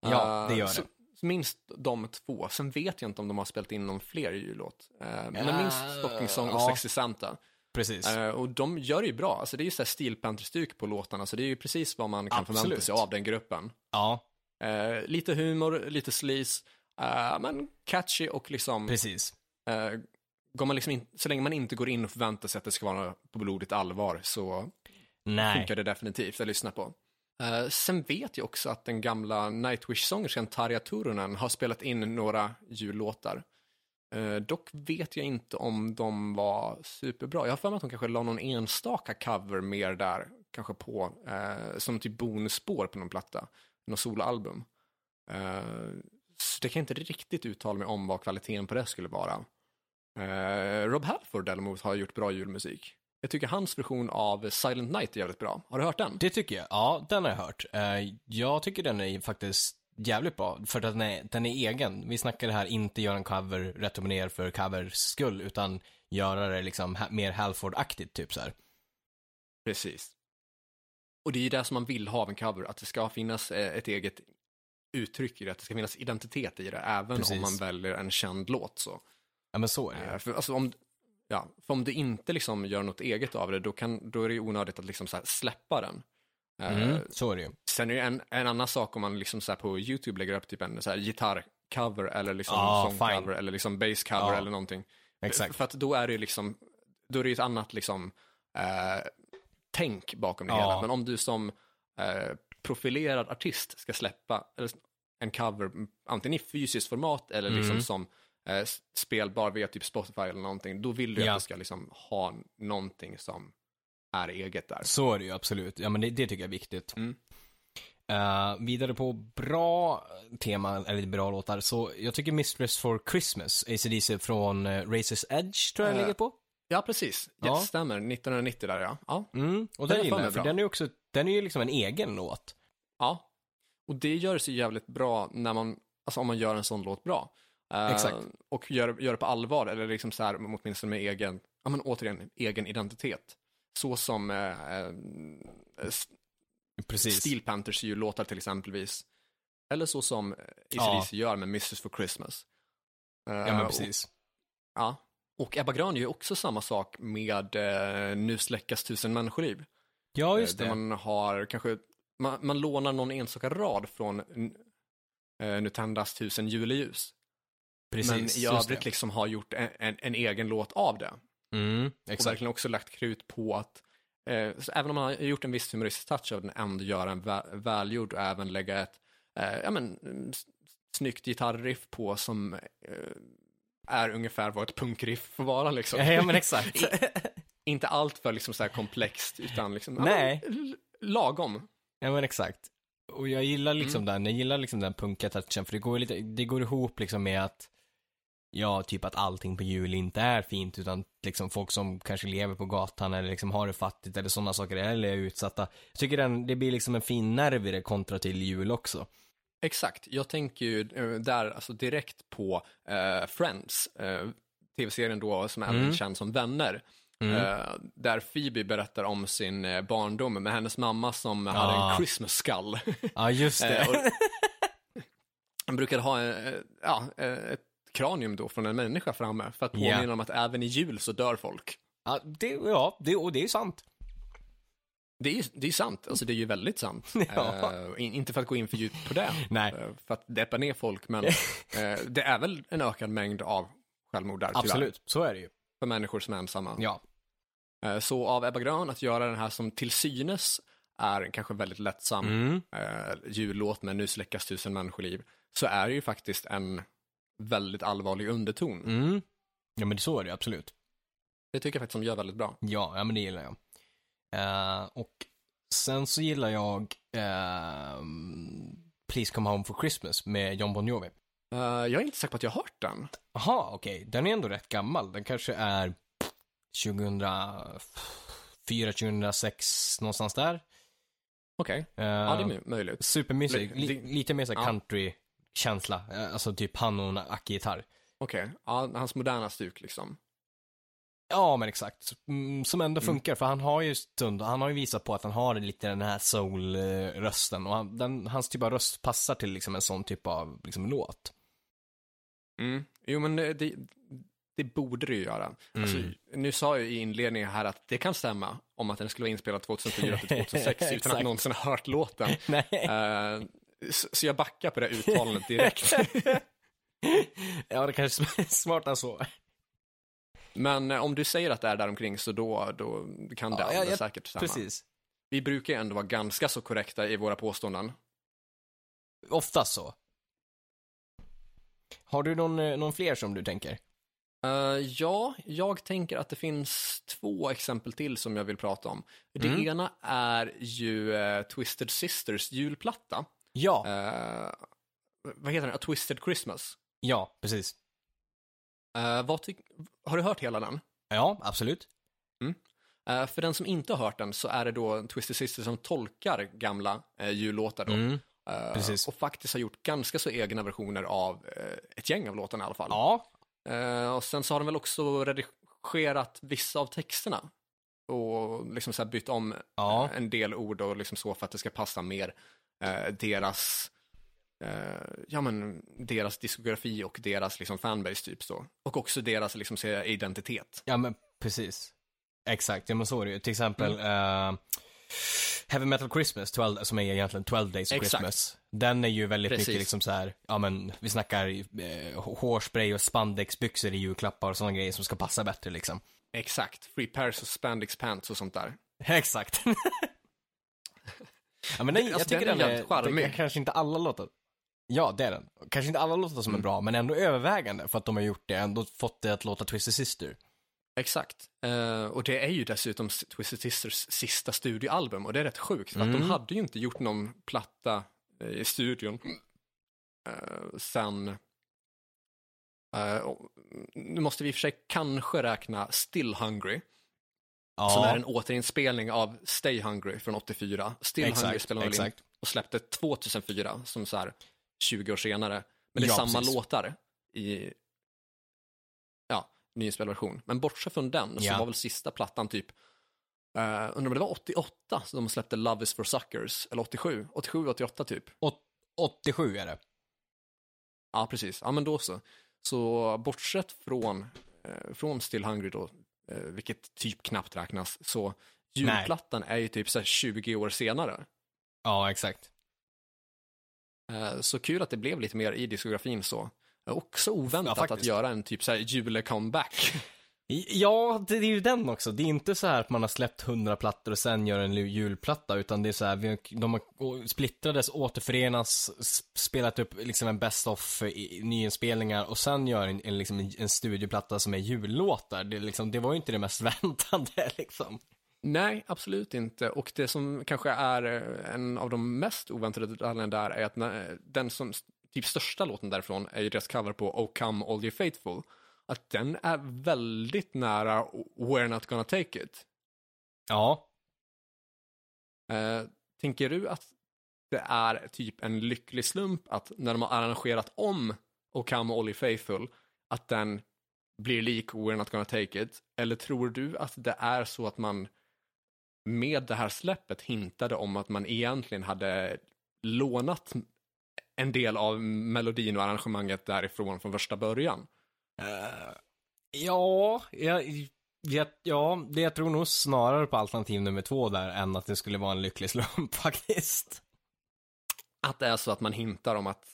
[0.00, 0.86] ja, det gör det
[1.22, 2.48] minst de två.
[2.50, 4.88] Sen vet jag inte om de har spelat in någon fler jullåt.
[5.00, 6.68] Uh, men minst Stocking Song och ja.
[6.68, 7.36] Sexy Santa.
[7.74, 8.16] Precis.
[8.16, 9.36] Uh, och de gör det ju bra.
[9.40, 12.10] Alltså det är ju såhär Steel Panther-stuk på låtarna, så det är ju precis vad
[12.10, 12.60] man kan Absolut.
[12.60, 13.72] förvänta sig av den gruppen.
[13.92, 14.31] Ja.
[14.64, 16.64] Uh, lite humor, lite sleaze,
[17.40, 18.86] men catchy och liksom...
[18.86, 19.34] Precis.
[20.58, 22.70] går man liksom in, så länge man inte går in och förväntar sig att det
[22.70, 24.70] ska vara på blodigt allvar så
[25.24, 25.58] Nej.
[25.58, 26.94] funkar det definitivt att lyssna på.
[27.42, 32.54] Uh, sen vet jag också att den gamla Nightwish-sångerskan Tarja Turunen har spelat in några
[32.68, 33.42] jullåtar.
[34.14, 37.46] Uh, dock vet jag inte om de var superbra.
[37.46, 41.12] Jag har för mig att hon kanske la någon enstaka cover mer där, kanske på,
[41.28, 43.48] uh, som typ bonusspår på någon platta,
[43.86, 44.64] något soloalbum.
[46.42, 49.44] så det kan jag inte riktigt uttala mig om vad kvaliteten på det skulle vara.
[50.86, 52.96] Rob Halford däremot har gjort bra julmusik.
[53.22, 55.62] Jag tycker hans version av Silent Night är jävligt bra.
[55.68, 56.18] Har du hört den?
[56.18, 56.66] Det tycker jag.
[56.70, 57.64] Ja, den har jag hört.
[57.74, 60.60] Uh, jag tycker den är faktiskt jävligt bra.
[60.66, 62.08] För att den är, den är egen.
[62.08, 65.80] Vi snackar det här, inte göra en cover rätt och ner för covers skull, utan
[66.10, 68.52] göra det liksom mer Halford-aktigt, typ så här.
[69.64, 70.10] Precis.
[71.24, 73.08] Och det är ju det som man vill ha av en cover, att det ska
[73.08, 74.20] finnas eh, ett eget
[74.92, 77.36] uttryck i det, att det ska finnas identitet i det, även Precis.
[77.36, 79.00] om man väljer en känd låt så.
[79.52, 80.72] Ja men så är det eh, för, alltså, om,
[81.28, 84.28] ja, för om du inte liksom gör något eget av det, då, kan, då är
[84.28, 86.02] det ju onödigt att liksom släppa den.
[86.62, 87.50] Mm, uh, så är det ju.
[87.70, 90.48] Sen är det en, en annan sak om man liksom så på YouTube lägger upp
[90.48, 94.84] typ en så här gitarrcover eller liksom ah, sångcover eller liksom basscover ah, eller någonting.
[95.22, 95.56] Exakt.
[95.56, 96.58] För att då är det ju liksom,
[97.08, 98.12] då är det ju ett annat liksom
[98.58, 99.06] uh,
[99.72, 100.56] tänk bakom det ah.
[100.56, 100.80] hela.
[100.80, 101.48] Men om du som
[102.00, 104.44] uh, profilerad artist ska släppa
[105.22, 105.70] en cover
[106.08, 107.82] antingen i fysiskt format eller liksom mm.
[107.82, 108.06] som
[108.48, 108.64] eh,
[108.98, 111.32] spelbar via typ Spotify eller någonting, då vill du ja.
[111.32, 113.52] att det ska liksom ha någonting som
[114.12, 114.80] är eget där.
[114.84, 115.78] Så är det ju absolut.
[115.78, 116.96] Ja men det, det tycker jag är viktigt.
[116.96, 117.16] Mm.
[118.12, 120.06] Uh, vidare på bra
[120.40, 125.76] tema, eller bra låtar, så jag tycker Mistress for Christmas, ACDC från uh, Races Edge
[125.76, 126.32] tror jag uh, ligger på.
[126.72, 127.30] Ja, precis.
[127.40, 127.56] Det ja.
[127.56, 127.94] stämmer.
[127.94, 128.98] 1990 där ja.
[129.06, 129.30] ja.
[129.34, 131.68] Mm, och den, den gillar jag, för den är också, den är ju liksom en
[131.68, 132.56] egen låt.
[132.98, 133.30] Ja.
[133.88, 137.04] Och det gör sig jävligt bra när man, alltså om man gör en sån låt
[137.04, 137.34] bra.
[137.90, 138.16] Exakt.
[138.48, 141.80] och gör, gör det på allvar, eller liksom så här, åtminstone med egen, ja men
[141.80, 143.36] återigen, egen identitet.
[143.78, 144.92] Så som eh, eh,
[146.86, 147.16] Precis.
[147.16, 149.04] Steel Panthers ju låtar till exempelvis.
[149.70, 151.04] Eller så som ACDC ja.
[151.10, 152.46] gör med Mrs for Christmas.
[153.30, 154.04] Uh, ja, men precis.
[154.04, 154.10] Och,
[154.74, 154.96] ja,
[155.38, 159.64] och Ebba Grön gör också samma sak med uh, Nu släckas tusen människoliv.
[160.12, 160.64] Ja, just uh, det.
[160.64, 161.78] Där man har kanske,
[162.18, 164.50] man, man lånar någon enstaka rad från uh,
[165.38, 167.14] Nu tändas tusen juleljus.
[167.92, 171.14] Precis, Men i övrigt liksom har gjort en, en, en, egen låt av det.
[171.54, 172.20] Mm, exakt.
[172.20, 173.82] Och verkligen också lagt krut på att
[174.30, 177.20] eh, även om man har gjort en viss humoristisk touch av den, ändå göra en
[177.20, 179.00] vä välgjord och även lägga ett
[179.40, 179.98] eh, ja, men,
[180.96, 182.60] snyggt gitarriff på som eh,
[183.88, 186.00] är ungefär vad ett punkriff får vara liksom.
[186.00, 186.84] Ja, men exakt.
[187.66, 190.40] inte allt för liksom så här komplext utan liksom Nej.
[190.44, 191.68] Ja, lagom.
[192.00, 192.60] Ja men exakt.
[193.12, 194.14] Och jag gillar liksom mm.
[194.14, 197.22] den, jag gillar liksom den punka touchen för det går lite, det går ihop liksom
[197.22, 197.68] med att
[198.50, 202.54] ja, typ att allting på jul inte är fint, utan liksom folk som kanske lever
[202.54, 205.62] på gatan eller liksom har det fattigt eller sådana saker, eller är utsatta.
[205.92, 209.06] Jag tycker den, det blir liksom en fin nerv i det kontra till jul också.
[209.64, 214.30] Exakt, jag tänker ju eh, där alltså direkt på uh, Friends, uh,
[214.76, 215.92] tv-serien då som även mm.
[215.92, 216.82] känd som Vänner.
[217.20, 217.34] Mm.
[217.34, 221.50] Uh, där Phoebe berättar om sin barndom med hennes mamma som ah.
[221.50, 222.78] hade en Christmas skull.
[223.14, 224.10] Ja, just det.
[225.66, 227.60] Han brukade ha en, ja, ett
[227.92, 230.12] kranium då från en människa framme för att påminna yeah.
[230.12, 231.78] om att även i jul så dör folk.
[232.04, 233.84] Ja, det, ja, det, och det är sant.
[235.22, 237.14] Det är, det är sant, alltså det är ju väldigt sant.
[237.34, 237.72] Ja.
[237.88, 239.72] Uh, inte för att gå in för djupt på det, Nej.
[239.72, 241.30] Uh, för att deppa ner folk, men uh,
[242.08, 243.68] det är väl en ökad mängd av
[244.12, 245.02] självmord där, Absolut, tyvärr.
[245.06, 245.48] så är det ju.
[245.78, 246.76] För människor som är ensamma.
[246.78, 247.00] Ja.
[248.00, 250.60] så av Ebba Grön att göra den här som till synes
[250.98, 252.62] är kanske väldigt lättsam mm.
[253.26, 255.22] jullåt med Nu släckas tusen människoliv,
[255.58, 256.82] så är det ju faktiskt en
[257.42, 258.84] väldigt allvarlig underton.
[258.84, 259.22] Mm.
[259.74, 260.74] Ja men så är det absolut.
[261.52, 262.56] Det tycker jag faktiskt de gör väldigt bra.
[262.60, 263.56] Ja, ja men det gillar jag.
[264.36, 265.12] Uh, och
[265.74, 268.02] sen så gillar jag uh,
[269.12, 271.10] Please Come Home for Christmas med John Bon Jovi.
[271.54, 273.08] Uh, jag är inte säker på att jag har hört den.
[273.32, 273.96] Jaha, okej.
[273.96, 274.04] Okay.
[274.04, 275.12] Den är ändå rätt gammal.
[275.12, 275.94] Den kanske är
[276.84, 280.60] 2004, 2006, någonstans där.
[281.56, 282.06] Okej, okay.
[282.06, 283.04] ja det är möjligt.
[283.04, 283.76] Supermysig.
[284.04, 285.14] lite mer så country
[285.54, 286.04] känsla.
[286.12, 287.84] Eh, alltså typ han och en ackgitarr.
[288.18, 288.54] Okej, okay.
[288.64, 290.16] ja, hans moderna stuk liksom.
[291.32, 292.12] Ja, men exakt.
[292.28, 293.06] Mm, som ändå mm.
[293.06, 295.88] funkar, för han har ju stund, han har ju visat på att han har lite
[295.88, 300.04] den här soul-rösten och han, den, hans typ av röst passar till liksom en sån
[300.04, 301.32] typ av liksom, låt.
[302.60, 302.84] Mm.
[303.06, 303.74] Jo, men det, det,
[304.56, 305.44] det borde det ju göra.
[305.44, 306.08] Alltså, mm.
[306.08, 309.24] Alltså, nu sa jag i inledningen här att det kan stämma om att den skulle
[309.24, 312.30] vara inspelad 2004 till 2006 utan att någonsin ha hört låten.
[312.52, 313.46] Uh,
[313.90, 315.92] så jag backar på det uttalandet direkt.
[317.68, 319.20] ja, det kanske är smartare så.
[320.54, 323.84] Men eh, om du säger att det är däromkring så då, då kan det ja,
[323.84, 324.40] ja, säkert stämma.
[324.40, 324.84] Precis.
[325.30, 327.92] Vi brukar ju ändå vara ganska så korrekta i våra påståenden.
[329.30, 329.94] Oftast så.
[332.04, 333.78] Har du någon, eh, någon fler som du tänker?
[334.46, 339.02] Uh, ja, jag tänker att det finns två exempel till som jag vill prata om.
[339.32, 339.66] Det mm.
[339.66, 343.24] ena är ju uh, Twisted Sisters julplatta.
[343.52, 343.84] Ja.
[343.86, 344.66] Uh,
[345.36, 345.76] vad heter den?
[345.76, 346.78] A Twisted Christmas.
[347.00, 347.74] Ja, precis.
[348.98, 349.38] Uh,
[350.04, 350.80] har du hört hela den?
[351.08, 351.88] Ja, absolut.
[352.40, 352.54] Mm.
[353.10, 355.76] Uh, för den som inte har hört den så är det då Twisted Sisters som
[355.76, 357.92] tolkar gamla uh, jullåtar då.
[357.92, 358.12] Mm.
[358.12, 359.08] Uh, Precis.
[359.08, 361.46] Och faktiskt har gjort ganska så egna versioner av
[361.96, 362.90] ett gäng av låtarna i alla fall.
[362.90, 363.28] Ja.
[364.16, 367.50] Och sen så har de väl också redigerat vissa av texterna.
[368.08, 370.10] Och liksom så bytt om ja.
[370.14, 372.34] en del ord och liksom så för att det ska passa mer
[373.18, 373.90] deras
[375.28, 378.66] ja men deras diskografi och deras liksom fanbase typ så.
[378.82, 380.82] Och också deras liksom identitet.
[380.84, 381.92] Ja men precis.
[382.50, 383.38] Exakt, ja men så är det ju.
[383.38, 384.56] Till exempel mm.
[385.68, 388.10] Heavy Metal Christmas, 12, som är egentligen 12 Days of Exakt.
[388.10, 388.56] Christmas.
[388.72, 389.68] Den är ju väldigt Precis.
[389.68, 391.48] mycket liksom så här, ja men vi snackar
[391.80, 396.00] eh, hårspray och spandexbyxor i julklappar och sådana grejer som ska passa bättre liksom.
[396.32, 398.74] Exakt, free pairs och spandex pants och sånt där.
[399.04, 399.60] Exakt.
[401.78, 403.24] ja men den, jag alltså, tycker den, den är, charmig.
[403.24, 404.28] är kanske inte alla låtar.
[404.94, 405.48] Ja, det är den.
[405.70, 406.60] Kanske inte alla låtar som mm.
[406.60, 409.44] är bra, men ändå övervägande för att de har gjort det, ändå fått det att
[409.44, 410.36] låta Twisted Sister.
[411.00, 411.36] Exakt.
[411.66, 415.94] Uh, och det är ju dessutom Twisted Sisters sista studioalbum och det är rätt sjukt
[415.94, 416.08] mm.
[416.08, 416.30] att de mm.
[416.30, 418.04] hade ju inte gjort någon platta
[418.42, 419.18] uh, i studion
[420.28, 421.36] uh, sen
[423.94, 426.80] nu måste vi i och för sig kanske räkna Still Hungry.
[427.76, 427.90] Ja.
[427.90, 430.94] Som är en återinspelning av Stay Hungry från 84.
[431.00, 434.32] Still exakt, Hungry spelade de in och släppte 2004 som så här
[434.82, 435.64] 20 år senare.
[435.92, 436.54] Men det är ja, samma precis.
[436.54, 436.94] låtar
[437.32, 437.72] i
[439.74, 442.70] nyinspelad Men bortsett från den så var väl sista plattan typ,
[443.58, 447.28] uh, undrar om det var 88 så de släppte Love is for suckers, eller 87,
[447.32, 448.24] 87, 88 typ.
[448.96, 449.78] 87 är det.
[451.12, 451.60] Ja, precis.
[451.62, 452.20] Ja, men då så.
[452.62, 454.26] Så bortsett från,
[454.64, 455.90] eh, från Still Hungry då,
[456.32, 458.34] eh, vilket typ knappt räknas, så
[458.74, 459.50] julplattan Nej.
[459.50, 461.26] är ju typ så 20 år senare.
[461.82, 462.51] Ja, exakt.
[464.12, 466.50] Eh, så kul att det blev lite mer i diskografin så.
[466.90, 469.92] Också oväntat ja, att göra en typ såhär jule-comeback.
[470.68, 472.12] Ja, det är ju den också.
[472.12, 474.74] Det är inte så här att man har släppt hundra plattor och sen gör en
[474.74, 478.90] julplatta, utan det är så här, de har splittrades, återförenas,
[479.34, 481.02] spelat upp liksom en best of
[481.42, 485.44] nyinspelningar och sen gör en, en, liksom en studioplatta som är jullåtar.
[485.44, 487.98] Det, liksom, det var ju inte det mest väntade liksom.
[488.44, 489.70] Nej, absolut inte.
[489.70, 491.02] Och det som kanske är
[491.54, 494.72] en av de mest oväntade detaljerna där är att när, den som
[495.12, 498.42] typ största låten därifrån är ju deras cover på Oh Come All You Faithful.
[498.86, 501.04] Att den är väldigt nära
[501.36, 502.66] We're Not Gonna Take It.
[503.48, 503.88] Ja.
[505.52, 505.82] Eh,
[506.20, 506.86] tänker du att
[507.50, 511.14] det är typ en lycklig slump att när de har arrangerat om
[511.52, 512.68] Oh Come All You Faithful
[513.08, 513.62] att den
[514.22, 515.82] blir lik We're Not Gonna Take It?
[515.96, 518.08] Eller tror du att det är så att man
[519.04, 522.38] med det här släppet hintade om att man egentligen hade
[522.82, 523.52] lånat
[524.36, 527.86] en del av melodin och arrangemanget därifrån från första början?
[528.42, 528.94] Uh,
[529.50, 530.64] ja, jag,
[531.20, 534.96] jag, ja, det jag tror nog snarare på alternativ nummer två där än att det
[534.96, 537.02] skulle vara en lycklig slump faktiskt.
[538.26, 539.64] Att det är så att man hintar om att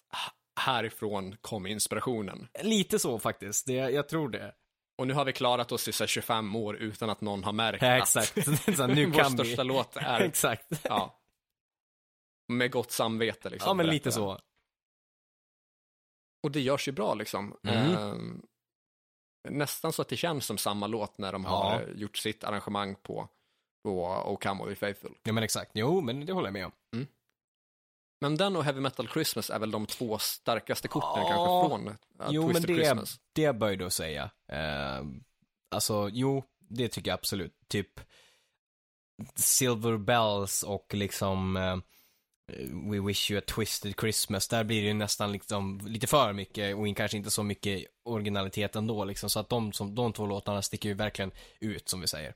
[0.60, 2.48] härifrån kom inspirationen.
[2.62, 4.54] Lite så faktiskt, det, jag tror det.
[4.98, 7.82] Och nu har vi klarat oss i så 25 år utan att någon har märkt
[7.82, 8.38] ja, exakt.
[8.80, 9.68] att nu vår största vi...
[9.68, 10.20] låt är...
[10.20, 10.66] exakt.
[10.82, 11.18] Ja.
[12.48, 13.68] Med gott samvete liksom.
[13.68, 14.40] Ja, men lite så.
[16.42, 17.56] Och det görs ju bra liksom.
[17.62, 17.92] Mm.
[17.92, 21.50] Eh, nästan så att det känns som samma låt när de ja.
[21.50, 23.28] har gjort sitt arrangemang på,
[23.84, 25.14] på Oh Come All Faithful.
[25.22, 26.72] Ja men exakt, jo men det håller jag med om.
[26.94, 27.06] Mm.
[28.20, 31.28] Men den och Heavy Metal Christmas är väl de två starkaste korten ja.
[31.28, 31.94] kanske från uh,
[32.30, 33.20] Jo men det, Christmas.
[33.32, 34.30] det bör jag då säga.
[34.52, 35.06] Uh,
[35.70, 37.54] alltså, jo, det tycker jag absolut.
[37.68, 38.00] Typ
[39.34, 41.78] Silver Bells och liksom uh,
[42.90, 44.48] We wish you a twisted Christmas.
[44.48, 48.76] Där blir det ju nästan liksom lite för mycket och kanske inte så mycket originalitet
[48.76, 49.30] ändå liksom.
[49.30, 52.34] Så att de, som, de två låtarna sticker ju verkligen ut som vi säger.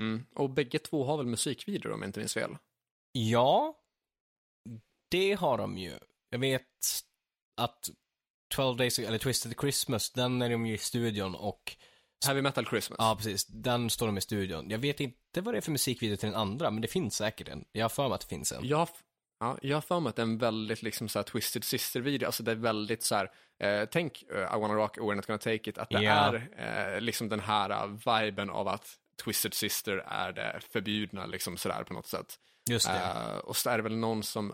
[0.00, 0.26] Mm.
[0.34, 2.56] Och bägge två har väl musikvideor om jag inte minns fel?
[3.12, 3.74] Ja,
[5.08, 5.98] det har de ju.
[6.30, 6.62] Jag vet
[7.56, 7.90] att
[8.54, 11.76] 12 Days, eller Twisted Christmas, den är de ju i studion och
[12.26, 12.96] Heavy Metal Christmas.
[12.98, 13.46] Ja, precis.
[13.46, 14.70] Den står de i studion.
[14.70, 17.48] Jag vet inte vad det är för musikvideo till den andra, men det finns säkert
[17.48, 17.64] en.
[17.72, 18.66] Jag har för mig att det finns en.
[18.66, 18.88] Jag,
[19.40, 22.26] Ja, jag har för mig att det är en väldigt liksom så här Twisted Sister-video,
[22.26, 23.30] alltså det är väldigt så här,
[23.62, 26.34] eh, tänk uh, I wanna rock, we're not gonna take it, att det yeah.
[26.34, 28.94] är eh, liksom den här uh, viben av att
[29.24, 32.38] Twisted Sister är det förbjudna liksom sådär på något sätt.
[32.70, 33.32] Just det.
[33.32, 34.52] Uh, och så är det väl någon som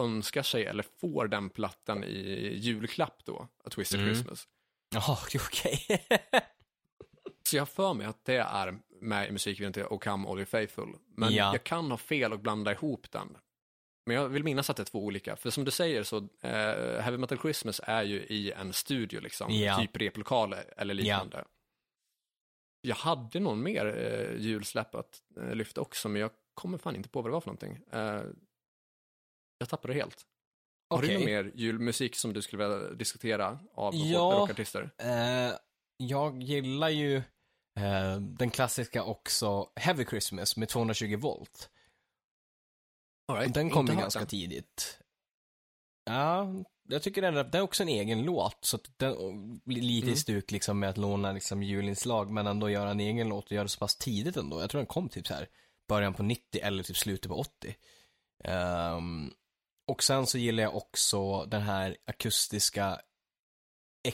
[0.00, 4.14] önskar sig eller får den plattan i julklapp då, A Twisted mm.
[4.14, 4.48] Christmas.
[4.94, 5.84] Jaha, okej.
[5.88, 6.40] Okay.
[7.48, 10.36] så jag har för mig att det är med i musikvideon till O Come All
[10.36, 10.88] Your Faithful.
[11.16, 11.52] Men ja.
[11.52, 13.36] jag kan ha fel och blanda ihop den.
[14.06, 17.00] Men jag vill minnas att det är två olika, för som du säger så, uh,
[17.00, 19.78] Heavy Metal Christmas är ju i en studio liksom, ja.
[19.78, 21.36] typ replokal eller liknande.
[21.36, 21.44] Ja.
[22.80, 27.08] Jag hade någon mer uh, julsläpp att uh, lyfta också, men jag kommer fan inte
[27.08, 27.80] på vad det var för någonting.
[27.94, 28.22] Uh,
[29.62, 30.26] Jag tappade det helt.
[30.90, 31.08] Har okay.
[31.08, 34.90] du någon mer julmusik som du skulle vilja diskutera av ja, rockartister?
[34.98, 35.52] Eh,
[35.96, 37.16] jag gillar ju
[37.76, 41.70] eh, den klassiska också Heavy Christmas med 220 volt.
[43.32, 43.54] Right.
[43.54, 44.28] Den kom ju ganska den.
[44.28, 44.98] tidigt.
[46.04, 46.54] Ja,
[46.88, 49.14] jag tycker den, det är också en egen låt, så den
[49.64, 50.16] blir lite mm.
[50.16, 53.64] stuk liksom med att låna liksom julinslag, men ändå göra en egen låt och göra
[53.64, 54.60] det så pass tidigt ändå.
[54.60, 55.48] Jag tror den kom typ så här
[55.88, 57.50] början på 90 eller typ slutet på 80.
[58.44, 59.30] Um, ehm,
[59.92, 63.00] och sen så gillar jag också den här akustiska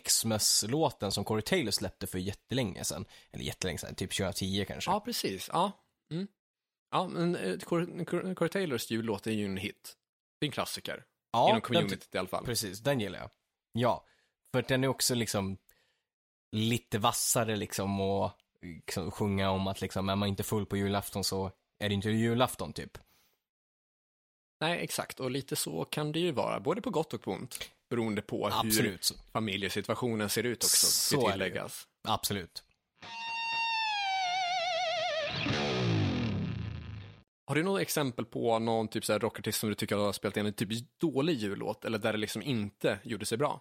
[0.05, 3.05] Xmas-låten som Corey Taylor släppte för jättelänge sedan.
[3.31, 4.91] Eller jättelänge sedan, typ 2010 kanske.
[4.91, 5.49] Ja, precis.
[5.53, 5.73] Ja,
[6.11, 6.27] mm.
[6.91, 9.97] ja men eh, Corey, Corey Taylors jullåt är ju en hit.
[10.41, 11.05] Det är en klassiker.
[11.33, 12.45] Ja, Inom communityt i alla fall.
[12.45, 13.31] Precis, den gillar jag.
[13.73, 14.05] Ja,
[14.53, 15.59] för den är också liksom
[16.53, 18.31] lite vassare liksom och
[18.63, 22.11] liksom, sjunga om att liksom, är man inte full på julafton så är det inte
[22.11, 22.99] julafton typ.
[24.61, 25.21] Nej, exakt.
[25.21, 27.71] Och lite så kan det ju vara, både på gott och på ont.
[27.91, 29.11] Beroende på Absolut.
[29.11, 31.87] hur familjesituationen ser ut också, så tilläggas.
[32.09, 32.63] Absolut.
[37.47, 40.47] Har du något exempel på någon typ så rockartist som du tycker har spelat in
[40.47, 43.61] en typiskt dålig jullåt eller där det liksom inte gjorde sig bra?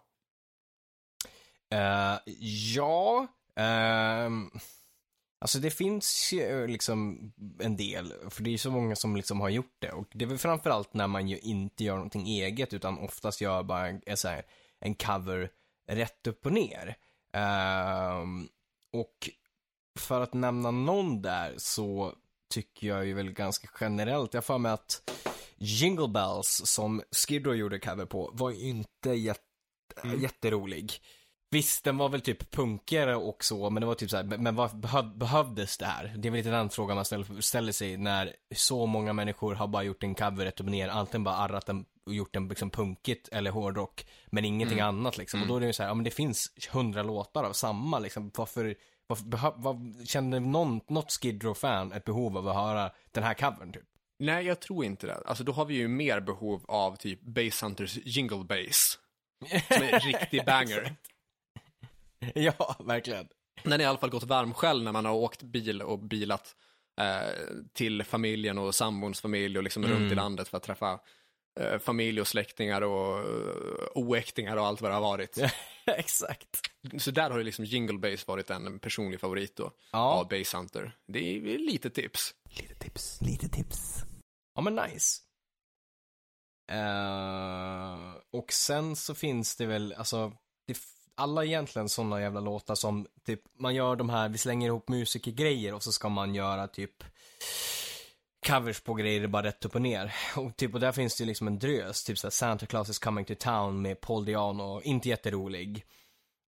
[1.73, 2.33] Uh,
[2.75, 3.27] ja,
[3.60, 4.60] uh,
[5.39, 9.41] alltså det finns ju liksom en del, för det är ju så många som liksom
[9.41, 12.73] har gjort det och det är väl framförallt när man ju inte gör någonting eget
[12.73, 14.45] utan oftast gör bara en, så här,
[14.80, 15.52] en cover
[15.88, 16.97] rätt upp och ner.
[17.36, 18.26] Uh,
[18.93, 19.30] och
[20.00, 22.13] för att nämna någon där så
[22.50, 24.34] tycker jag ju väl ganska generellt.
[24.34, 25.12] Jag får med att
[25.58, 29.41] Jingle Bells som Skid Row gjorde cover på var inte jät
[30.04, 30.21] mm.
[30.21, 30.91] jätterolig.
[31.49, 34.55] Visst, den var väl typ punkigare och så, men det var typ så här, men
[34.55, 36.13] vad behöv, behövdes det här?
[36.17, 39.67] Det är väl lite den frågan man ställer, ställer sig när så många människor har
[39.67, 42.47] bara gjort en cover rätt upp och ner, antingen bara arrat den och gjort den
[42.47, 44.88] liksom punkigt eller hårdrock, men ingenting mm.
[44.88, 45.41] annat liksom.
[45.41, 47.99] Och då är det ju så här, ja men det finns hundra låtar av samma
[47.99, 48.75] liksom, varför
[49.07, 53.73] vad, vad, känner någon, något Skid Row-fan ett behov av att höra den här covern
[53.73, 53.83] typ?
[54.19, 55.21] Nej, jag tror inte det.
[55.25, 58.99] Alltså då har vi ju mer behov av typ Bass Hunters Jingle Bass.
[59.67, 60.95] Som är en riktig banger.
[62.36, 63.27] ja, verkligen.
[63.63, 66.56] Den är i alla fall gått varm själv när man har åkt bil och bilat
[67.01, 67.32] eh,
[67.73, 69.97] till familjen och sambons familj och liksom mm.
[69.97, 70.99] runt i landet för att träffa
[71.60, 75.38] eh, familj och släktingar och uh, oäktingar och allt vad det har varit.
[75.86, 76.60] Exakt.
[76.97, 79.99] Så där har ju liksom Jingle Bass varit en personlig favorit då, ja.
[79.99, 80.95] av Base Hunter.
[81.08, 82.34] Det är lite tips.
[82.49, 84.03] Lite tips, lite tips.
[84.56, 85.21] Ja men nice.
[86.71, 90.34] Uh, och sen så finns det väl, alltså,
[90.67, 90.77] det,
[91.17, 95.73] alla egentligen sådana jävla låtar som, typ, man gör de här, vi slänger ihop musikergrejer
[95.73, 97.03] och så ska man göra typ
[98.47, 100.13] covers på grejer bara rätt upp och ner.
[100.36, 103.25] Och typ, och där finns det liksom en drös, typ såhär Santa Claus is coming
[103.25, 105.86] to town med Paul Diano, inte jätterolig.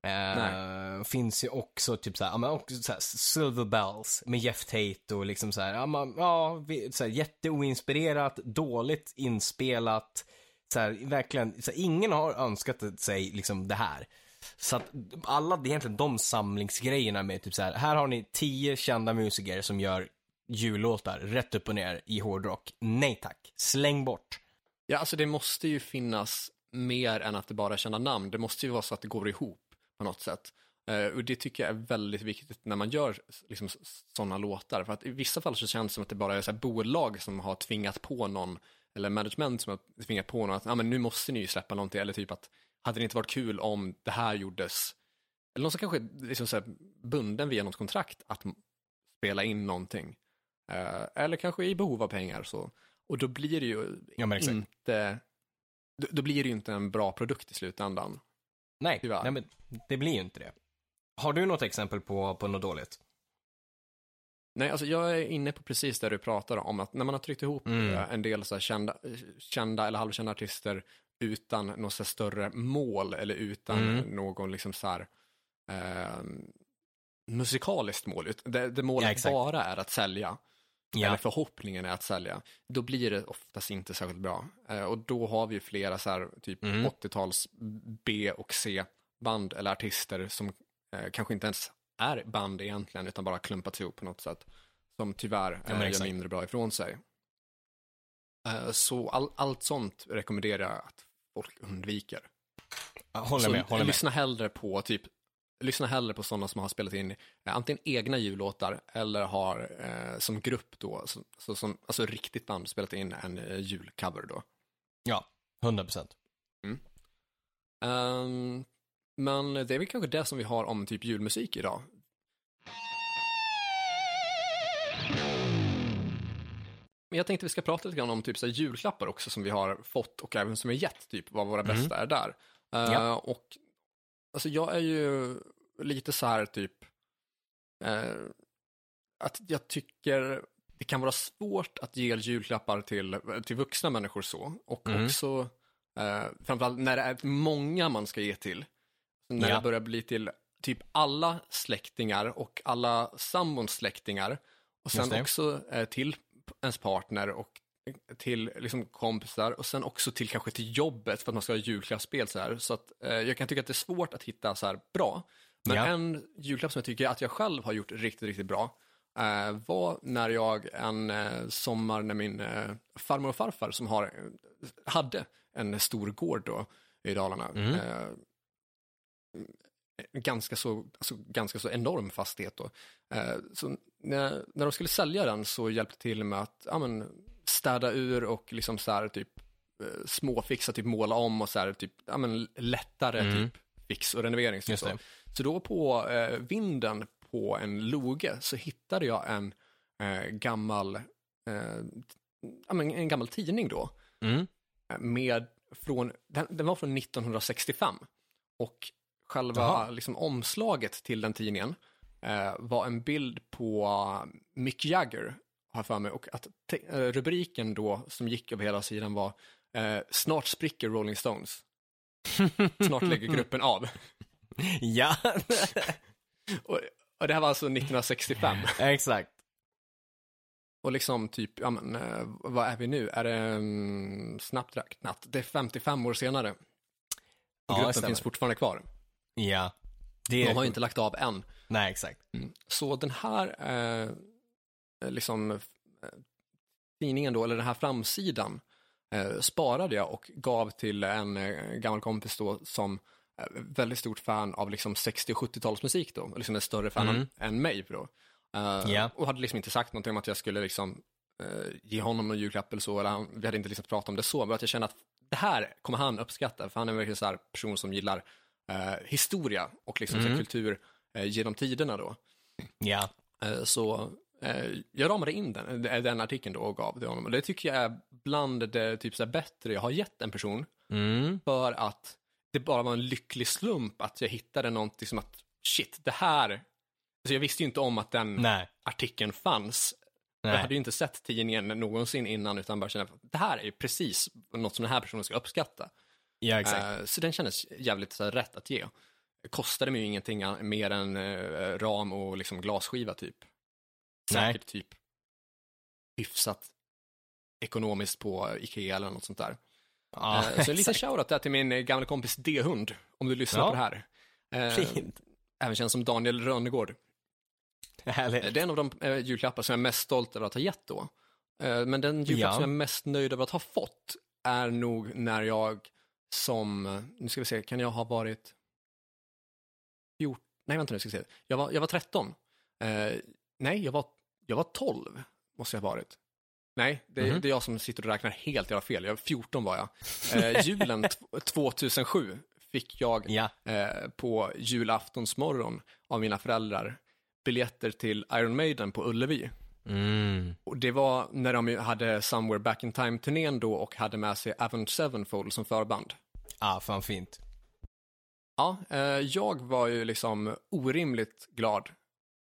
[0.08, 5.16] Eh, finns ju också typ såhär, ja men också såhär Silver Bells med Jeff Tate
[5.16, 10.26] och liksom såhär, ja men, ja, såhär jätteoinspirerat, dåligt inspelat,
[10.74, 14.08] såhär verkligen, såhär, ingen har önskat sig liksom det här.
[14.58, 14.92] Så att
[15.24, 19.80] alla, egentligen de samlingsgrejerna med typ så här, här har ni tio kända musiker som
[19.80, 20.08] gör
[20.48, 22.74] jullåtar rätt upp och ner i hårdrock.
[22.80, 24.40] Nej tack, släng bort.
[24.86, 28.32] Ja, alltså det måste ju finnas mer än att det bara är kända namn.
[28.32, 29.62] Det måste ju vara så att det går ihop
[29.98, 30.54] på något sätt.
[30.88, 33.18] Eh, och det tycker jag är väldigt viktigt när man gör
[33.50, 33.70] liksom,
[34.18, 34.84] sådana låtar.
[34.84, 36.60] För att i vissa fall så känns det som att det bara är så här
[36.60, 38.60] bolag som har tvingat på någon,
[38.96, 41.76] eller management som har tvingat på någon att ah, men nu måste ni ju släppa
[41.76, 42.02] någonting.
[42.02, 42.50] Eller typ att
[42.84, 44.96] hade det inte varit kul om det här gjordes,
[45.56, 46.62] eller någon som kanske är liksom så
[47.04, 48.44] bunden via något kontrakt att
[49.18, 50.16] spela in någonting.
[50.72, 52.44] Uh, eller kanske i behov av pengar.
[52.44, 52.72] Så.
[53.10, 55.20] Och då blir det ju ja, inte
[56.02, 58.20] då, då, blir det ju inte en bra produkt i slutändan.
[58.80, 59.50] Nej, nej men
[59.90, 60.52] det blir ju inte det.
[61.22, 63.00] Har du något exempel på, på något dåligt?
[64.56, 67.20] Nej, alltså jag är inne på precis det du pratar om, att när man har
[67.20, 67.94] tryckt ihop mm.
[67.94, 68.98] Eh, en del så kända,
[69.38, 70.84] kända eller halvkända artister
[71.20, 74.16] utan något större mål eller utan mm.
[74.16, 75.08] någon liksom så här,
[75.72, 76.24] eh,
[77.32, 78.32] musikaliskt mål.
[78.44, 80.38] Det, det målet ja, bara är att sälja
[80.92, 81.08] ja.
[81.08, 84.48] eller förhoppningen är att sälja, då blir det oftast inte särskilt bra.
[84.70, 86.86] Eh, och då har vi flera så här, typ mm.
[86.86, 87.48] 80-tals
[88.06, 90.48] B och C-band eller artister som
[90.96, 94.46] eh, kanske inte ens är band egentligen, utan bara klumpats ihop på något sätt.
[94.96, 96.98] Som tyvärr ja, eh, gör mindre bra ifrån sig.
[98.48, 101.06] Eh, så all, allt sånt rekommenderar jag att
[101.60, 102.20] undviker.
[103.14, 103.88] Håller med, håller med.
[103.88, 105.02] Lyssna hellre på typ
[105.60, 110.20] lyssna hellre på sådana som har spelat in eh, antingen egna jullåtar eller har eh,
[110.20, 114.44] som grupp då, så, så, som, alltså riktigt band spelat in en eh, julcover då.
[115.04, 115.26] Ja,
[115.64, 116.16] 100 procent.
[116.64, 116.80] Mm.
[117.86, 118.66] Um,
[119.18, 121.82] men det är väl kanske det som vi har om typ julmusik idag.
[127.10, 129.50] Men jag tänkte vi ska prata lite grann om typ så julklappar också som vi
[129.50, 132.04] har fått och även som vi gett, typ vad våra bästa mm.
[132.04, 132.28] är där.
[132.76, 133.16] Uh, ja.
[133.16, 133.58] Och
[134.34, 135.36] alltså jag är ju
[135.80, 136.86] lite så här typ
[137.86, 138.30] uh,
[139.20, 140.46] att jag tycker
[140.78, 144.54] det kan vara svårt att ge julklappar till, till vuxna människor så.
[144.66, 145.06] Och mm.
[145.06, 145.40] också,
[146.00, 148.66] uh, framförallt när det är många man ska ge till.
[149.30, 149.56] När ja.
[149.56, 150.30] det börjar bli till
[150.62, 154.38] typ alla släktingar och alla sambons släktingar.
[154.84, 156.16] Och sen också till
[156.62, 157.62] ens partner och
[158.18, 161.58] till liksom kompisar och sen också till kanske till jobbet för att man ska ha
[161.58, 162.58] julklappsspel så här.
[162.58, 165.24] Så att eh, jag kan tycka att det är svårt att hitta så här bra.
[165.66, 165.86] Men ja.
[165.86, 168.78] en julklapp som jag tycker att jag själv har gjort riktigt, riktigt bra
[169.20, 174.14] eh, var när jag en eh, sommar när min eh, farmor och farfar som har,
[174.86, 176.66] hade en stor gård då
[177.04, 177.50] i Dalarna.
[177.56, 177.80] Mm.
[179.98, 182.70] Eh, ganska så, alltså, ganska så enorm fastighet då.
[183.16, 187.24] Eh, så när, när de skulle sälja den så hjälpte till med att ja, men,
[187.46, 189.40] städa ur och liksom så här, typ
[189.84, 193.34] eh, småfixa, typ måla om och så här, typ ja, men, lättare mm.
[193.34, 194.62] typ fix och renovering.
[194.62, 194.98] Så, så.
[195.38, 199.54] så då på eh, vinden på en loge så hittade jag en
[200.04, 201.02] eh, gammal, eh,
[202.68, 203.90] ja, men, en gammal tidning då.
[204.22, 204.48] Mm.
[205.00, 207.96] Med från, den, den var från 1965
[208.60, 208.92] och
[209.28, 211.76] själva liksom, omslaget till den tidningen
[212.22, 215.36] eh, var en bild på Mick Jagger,
[215.74, 216.48] har för mig, och att
[216.90, 219.34] eh, rubriken då som gick över hela sidan var
[219.74, 221.60] eh, “Snart spricker Rolling Stones”.
[222.86, 223.88] Snart lägger gruppen av.
[224.82, 225.16] ja.
[226.64, 226.80] och,
[227.20, 228.58] och det här var alltså 1965.
[228.80, 229.32] Exakt.
[230.84, 233.10] Och liksom typ, ja men, eh, vad är vi nu?
[233.10, 235.26] Är det um, snabbt räknat?
[235.30, 236.52] Det är 55 år senare.
[236.52, 236.58] Och
[237.68, 238.84] ja, gruppen finns fortfarande kvar.
[239.38, 239.72] Ja.
[240.30, 241.44] Det De har ju inte lagt av än.
[241.68, 242.20] Nej, exakt.
[242.34, 242.54] Mm.
[242.68, 244.10] Så den här eh,
[245.10, 245.58] liksom eh,
[247.00, 248.62] tidningen då, eller den här framsidan
[249.16, 253.00] eh, sparade jag och gav till en eh, gammal kompis då som
[253.42, 257.28] är väldigt stort fan av liksom 60 och 70-talsmusik då, liksom en större fan mm.
[257.40, 258.08] än mig då.
[258.58, 259.12] Uh, yeah.
[259.16, 261.02] Och hade liksom inte sagt någonting om att jag skulle liksom
[261.44, 264.16] uh, ge honom någon julklapp eller så, eller han, vi hade inte liksom pratat om
[264.16, 264.96] det så, men att jag kände att
[265.30, 268.24] det här kommer han uppskatta, för han är verkligen så här person som gillar
[269.06, 270.32] historia och liksom mm.
[270.32, 270.80] så kultur
[271.24, 272.16] genom tiderna då.
[272.78, 273.10] Ja.
[273.64, 274.12] så
[274.92, 277.26] jag ramade in den, den artikeln då och gav det honom.
[277.26, 280.66] Och det tycker jag är bland det typ så bättre jag har gett en person.
[280.94, 281.40] Mm.
[281.46, 282.18] För att
[282.54, 285.36] det bara var en lycklig slump att jag hittade någonting som att
[285.68, 286.50] shit, det här.
[286.50, 288.70] Alltså jag visste ju inte om att den Nej.
[288.84, 289.96] artikeln fanns.
[290.44, 290.54] Nej.
[290.54, 293.64] Jag hade ju inte sett tidningen någonsin innan utan bara kände att det här är
[293.64, 295.90] ju precis något som den här personen ska uppskatta.
[296.40, 297.00] Ja, exakt.
[297.00, 298.86] Uh, så den kändes jävligt så här, rätt att ge.
[299.50, 303.36] Kostade mig ju ingenting mer än uh, ram och liksom glasskiva typ.
[304.32, 304.82] Säkert Nej.
[304.84, 304.88] typ
[306.18, 306.68] hyfsat
[307.60, 309.58] ekonomiskt på Ikea eller något sånt där.
[310.12, 313.60] Ja, uh, så en liten shoutout där till min gamla kompis D-hund, om du lyssnar
[313.60, 313.70] ja.
[313.70, 314.04] på det
[314.52, 314.72] här.
[314.72, 315.22] Fint.
[315.60, 316.96] Även känd som Daniel Rönnegård.
[318.06, 318.54] Härligt.
[318.54, 318.92] Det är en av de
[319.24, 321.10] julklappar som jag är mest stolt över att ha gett då.
[321.60, 322.54] Men den julklapp ja.
[322.54, 325.88] som jag är mest nöjd över att ha fått är nog när jag
[326.30, 328.56] som, nu ska vi se, kan jag ha varit
[330.18, 332.34] 14, nej vänta nu ska vi se, jag var, jag var 13.
[332.80, 333.14] Eh,
[333.60, 334.06] nej, jag var,
[334.46, 335.24] jag var 12,
[335.58, 336.18] måste jag ha varit.
[336.76, 337.40] Nej, det, mm -hmm.
[337.40, 339.04] det är jag som sitter och räknar helt jävla fel.
[339.04, 339.90] Jag, 14 var jag.
[340.44, 341.06] Eh, julen
[341.44, 342.40] 2007
[342.72, 343.50] fick jag ja.
[343.66, 347.00] eh, på julaftonsmorgon av mina föräldrar
[347.46, 349.50] biljetter till Iron Maiden på Ullevi.
[349.88, 350.56] Mm.
[350.64, 354.54] Och det var när de hade Somewhere Back in Time-turnén då och hade med sig
[354.58, 356.14] Avenged Sevenfold som förband.
[356.60, 357.40] Ah, fan fint.
[358.58, 361.90] Ja, eh, jag var ju liksom orimligt glad.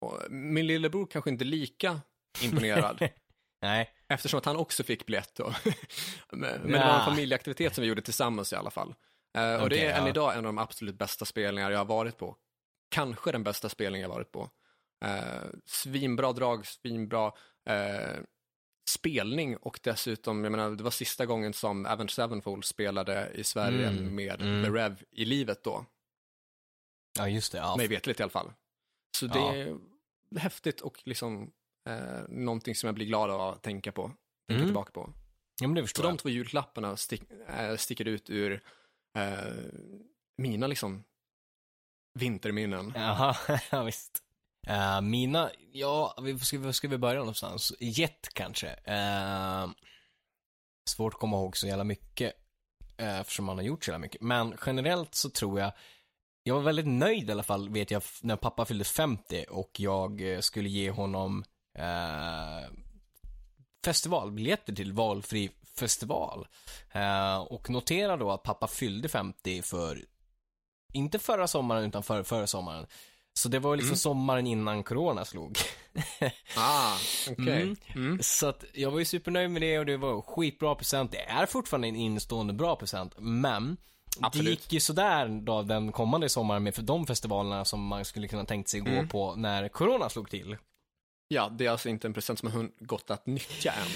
[0.00, 2.00] Och min lillebror kanske inte lika
[2.42, 3.08] imponerad.
[3.62, 3.90] Nej.
[4.08, 5.54] Eftersom att han också fick biljett då.
[6.32, 8.94] men, men det var en familjeaktivitet som vi gjorde tillsammans i alla fall.
[9.38, 10.08] Uh, och okay, det är än ja.
[10.08, 12.36] idag en av de absolut bästa spelningar jag har varit på.
[12.90, 14.50] Kanske den bästa spelningen jag har varit på.
[15.05, 17.26] Uh, svinbra drag, svinbra
[17.70, 18.22] uh,
[18.88, 23.88] spelning och dessutom, jag menar, det var sista gången som Avenged Sevenfold spelade i Sverige
[23.88, 24.64] mm, med mm.
[24.64, 25.86] The Rev i livet då.
[27.18, 27.59] Ja, just det.
[27.59, 27.76] Ja.
[27.76, 28.53] Mig vetligt i alla fall.
[29.16, 29.55] Så det ja.
[29.55, 29.78] är
[30.38, 31.53] häftigt och liksom
[31.88, 34.66] eh, någonting som jag blir glad av att tänka på, tänka mm.
[34.66, 35.12] tillbaka på.
[35.61, 36.14] Ja, men det förstår Så jag.
[36.14, 38.62] de två julklapparna stick, äh, sticker ut ur
[39.16, 39.55] äh,
[40.36, 41.05] mina liksom
[42.14, 42.92] vinterminnen.
[42.94, 43.36] Jaha,
[43.70, 44.22] ja visst.
[44.68, 47.72] Uh, mina, ja, vi ska, var ska vi börja någonstans?
[47.80, 48.68] Jet kanske.
[48.68, 49.70] Uh,
[50.88, 52.32] svårt att komma ihåg så jävla mycket.
[52.96, 54.20] Eh, eftersom man har gjort så jävla mycket.
[54.20, 55.72] Men generellt så tror jag,
[56.42, 60.38] jag var väldigt nöjd i alla fall, vet jag, när pappa fyllde 50 och jag
[60.40, 61.44] skulle ge honom
[61.78, 62.70] eh,
[63.84, 66.46] festivalbiljetter till valfri festival.
[66.92, 70.04] Eh, och notera då att pappa fyllde 50 för,
[70.92, 72.86] inte förra sommaren utan för, förra sommaren.
[73.34, 73.96] Så det var liksom mm.
[73.96, 75.58] sommaren innan corona slog.
[76.56, 76.96] ah,
[77.30, 77.44] okej.
[77.44, 77.62] Okay.
[77.62, 77.76] Mm.
[77.94, 78.18] Mm.
[78.22, 81.12] Så att jag var ju supernöjd med det och det var skitbra present.
[81.12, 83.76] Det är fortfarande en instående bra present, men
[84.20, 84.46] Absolut.
[84.46, 88.44] Det gick ju sådär då den kommande sommaren med de festivalerna som man skulle kunna
[88.44, 89.08] tänkt sig gå mm.
[89.08, 90.56] på när corona slog till.
[91.28, 93.88] Ja, det är alltså inte en present som har gått att nyttja än.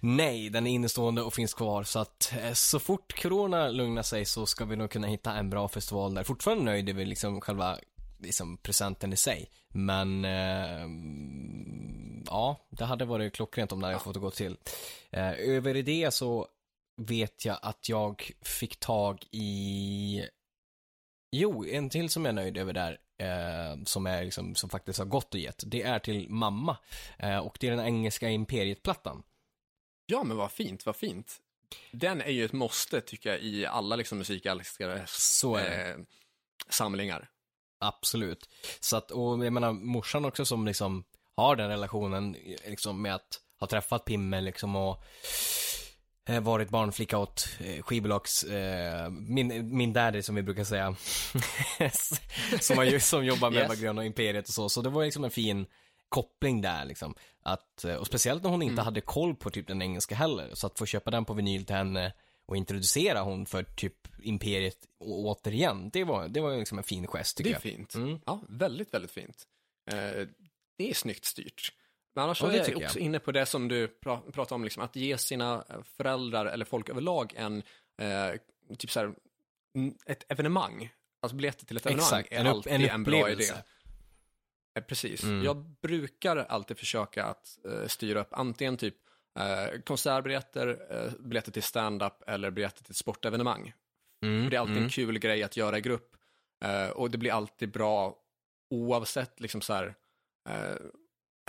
[0.00, 4.24] Nej, den är innestående och finns kvar så att eh, så fort corona lugnar sig
[4.24, 6.24] så ska vi nog kunna hitta en bra festival där.
[6.24, 7.78] Fortfarande nöjd över liksom själva
[8.18, 9.50] liksom presenten i sig.
[9.68, 10.88] Men eh,
[12.26, 14.56] ja, det hade varit klockrent om det hade fått gå till.
[15.10, 16.48] Eh, över det så
[16.96, 20.28] vet jag att jag fick tag i
[21.36, 24.98] Jo, en till som jag är nöjd över där, eh, som är liksom, som faktiskt
[24.98, 26.76] har gått och gett, det är till mamma.
[27.18, 29.22] Eh, och det är den engelska Imperiet-plattan.
[30.06, 31.40] Ja, men vad fint, vad fint.
[31.92, 35.96] Den är ju ett måste, tycker jag, i alla liksom musikälskares eh,
[36.68, 37.30] samlingar.
[37.78, 38.48] Absolut.
[38.80, 41.04] Så att, och jag menar, morsan också som liksom
[41.36, 45.04] har den relationen liksom med att ha träffat Pimme liksom och
[46.28, 50.96] eh, varit barnflicka åt eh, skivbolags, eh, min, min daddy som vi brukar säga.
[52.60, 53.80] som, har, som jobbar med yes.
[53.80, 55.66] Gröna Imperiet och så, så det var liksom en fin
[56.08, 57.14] koppling där liksom.
[57.42, 58.84] Att, och speciellt när hon inte mm.
[58.84, 61.76] hade koll på typ den engelska heller, så att få köpa den på vinyl till
[61.76, 62.12] henne
[62.46, 67.36] och introducera hon för typ Imperiet återigen, det var, det var liksom en fin gest
[67.36, 67.62] tycker jag.
[67.62, 67.76] Det är jag.
[67.78, 67.94] fint.
[67.94, 68.18] Mm.
[68.26, 69.44] Ja, väldigt, väldigt fint.
[69.90, 70.28] Eh,
[70.78, 71.72] det är snyggt styrt.
[72.14, 73.06] Men annars ja, är jag också jag.
[73.06, 75.64] inne på det som du pra pratar om, liksom, att ge sina
[75.96, 77.62] föräldrar eller folk överlag en,
[77.98, 78.40] eh,
[78.78, 79.14] typ så här,
[80.06, 80.92] ett evenemang.
[81.22, 82.32] Alltså biljetter till ett evenemang Exakt.
[82.32, 83.44] är en alltid en, en bra idé.
[84.78, 85.22] Eh, precis.
[85.22, 85.44] Mm.
[85.44, 88.96] Jag brukar alltid försöka att eh, styra upp antingen typ
[89.38, 93.72] eh, konsertbiljetter, eh, biljetter till stand-up eller biljetter till sportevenemang.
[94.24, 94.84] Mm, det är alltid mm.
[94.84, 96.16] en kul grej att göra i grupp
[96.64, 98.16] eh, och det blir alltid bra
[98.70, 99.94] oavsett liksom så här,
[100.48, 100.76] eh,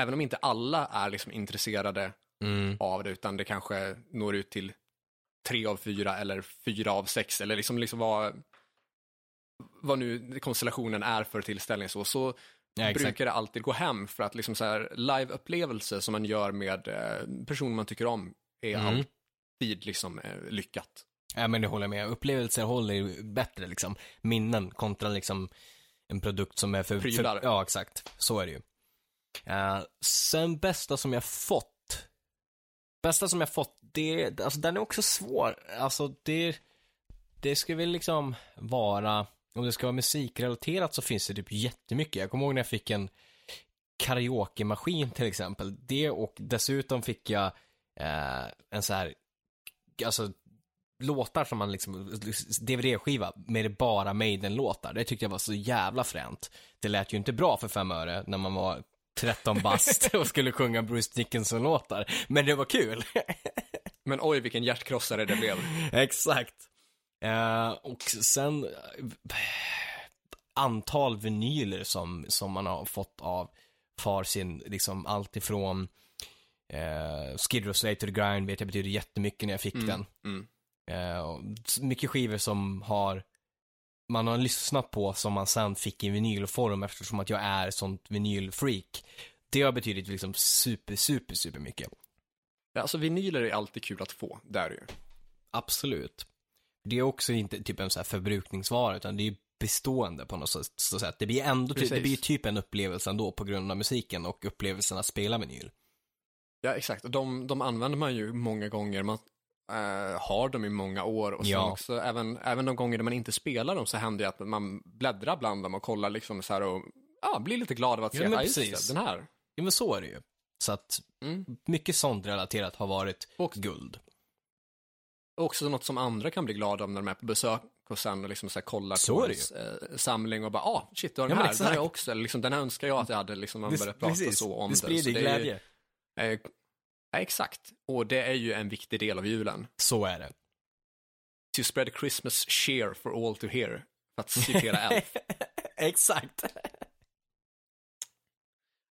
[0.01, 2.13] även om inte alla är liksom intresserade
[2.43, 2.77] mm.
[2.79, 4.73] av det utan det kanske når ut till
[5.47, 8.43] tre av fyra eller fyra av sex eller liksom, liksom vad,
[9.81, 12.33] vad nu konstellationen är för tillställning så, så
[12.75, 16.51] ja, brukar det alltid gå hem för att liksom så här live-upplevelse som man gör
[16.51, 18.85] med eh, personer man tycker om är mm.
[18.85, 21.05] alltid liksom eh, lyckat.
[21.35, 22.07] Ja men det håller jag med.
[22.07, 23.95] Upplevelser håller bättre liksom.
[24.21, 25.49] Minnen kontra liksom
[26.07, 26.99] en produkt som är för...
[26.99, 27.39] Prylar.
[27.39, 28.61] För, ja exakt, så är det ju.
[29.49, 32.07] Uh, sen bästa som jag fått.
[33.03, 35.55] Bästa som jag fått, det, alltså den är också svår.
[35.79, 36.59] Alltså det,
[37.41, 42.15] det ska väl liksom vara, om det ska vara musikrelaterat så finns det typ jättemycket.
[42.15, 43.09] Jag kommer ihåg när jag fick en
[43.97, 45.75] karaoke-maskin till exempel.
[45.87, 47.45] Det och dessutom fick jag
[47.99, 49.13] eh, en så här,
[50.05, 50.31] alltså
[51.03, 52.19] låtar som man liksom,
[52.61, 54.93] DVD-skiva med bara Maiden-låtar.
[54.93, 56.51] Det tyckte jag var så jävla fränt.
[56.79, 58.83] Det lät ju inte bra för fem öre när man var
[59.19, 62.05] 13 bast och skulle sjunga Bruce Dickinson-låtar.
[62.27, 63.03] Men det var kul.
[64.05, 65.57] Men oj, vilken hjärtkrossare det blev.
[65.93, 66.55] Exakt.
[67.25, 68.67] Uh, och sen
[70.53, 73.49] antal vinyler som, som man har fått av
[73.99, 75.87] far sin, liksom allt ifrån
[76.73, 79.87] uh, Skid Row Slay to the Grind vet jag betyder jättemycket när jag fick mm,
[79.87, 80.05] den.
[80.25, 80.47] Mm.
[80.91, 81.39] Uh,
[81.81, 83.23] mycket skivor som har
[84.09, 88.05] man har lyssnat på som man sen fick i vinylform eftersom att jag är sånt
[88.09, 89.03] vinylfreak.
[89.49, 91.89] Det har betydit liksom super, super, super mycket.
[92.73, 94.85] Ja, alltså vinyler är alltid kul att få, det är det ju.
[95.51, 96.27] Absolut.
[96.85, 100.49] Det är också inte typ en så här förbrukningsvara utan det är bestående på något
[100.49, 101.15] sätt.
[101.19, 104.45] Det blir ändå, typ, det blir typ en upplevelse ändå på grund av musiken och
[104.45, 105.71] upplevelsen att spela vinyl.
[106.61, 107.05] Ja, exakt.
[107.05, 109.03] Och de, de använder man ju många gånger.
[109.03, 109.17] Man,
[109.71, 111.71] Uh, har dem i många år och sen ja.
[111.71, 115.37] också även, även de gånger man inte spelar dem så händer det att man bläddrar
[115.37, 116.81] bland dem och kollar liksom så här och
[117.21, 118.87] ja, blir lite glad av att se, ja, precis.
[118.87, 119.27] den här.
[119.55, 120.21] Ja men så är det ju.
[120.63, 121.45] Så att mm.
[121.67, 123.99] mycket sånt relaterat har varit och, guld.
[125.37, 128.21] Också något som andra kan bli glada av när de är på besök och sen
[128.21, 131.29] liksom så här kollar så på ens eh, samling och bara, ah, shit, du har
[131.29, 133.35] den ja, här, den jag också, eller liksom, den här önskar jag att jag hade,
[133.35, 134.77] liksom, man började prata så om det.
[134.77, 135.59] Sprider det sprider glädje.
[136.17, 136.39] Ju, eh,
[137.15, 137.73] Ja, exakt.
[137.87, 139.67] Och det är ju en viktig del av julen.
[139.77, 140.31] Så är det.
[141.57, 143.85] To spread Christmas cheer for all to hear.
[144.15, 145.15] För att citera Elf.
[145.77, 146.43] exakt.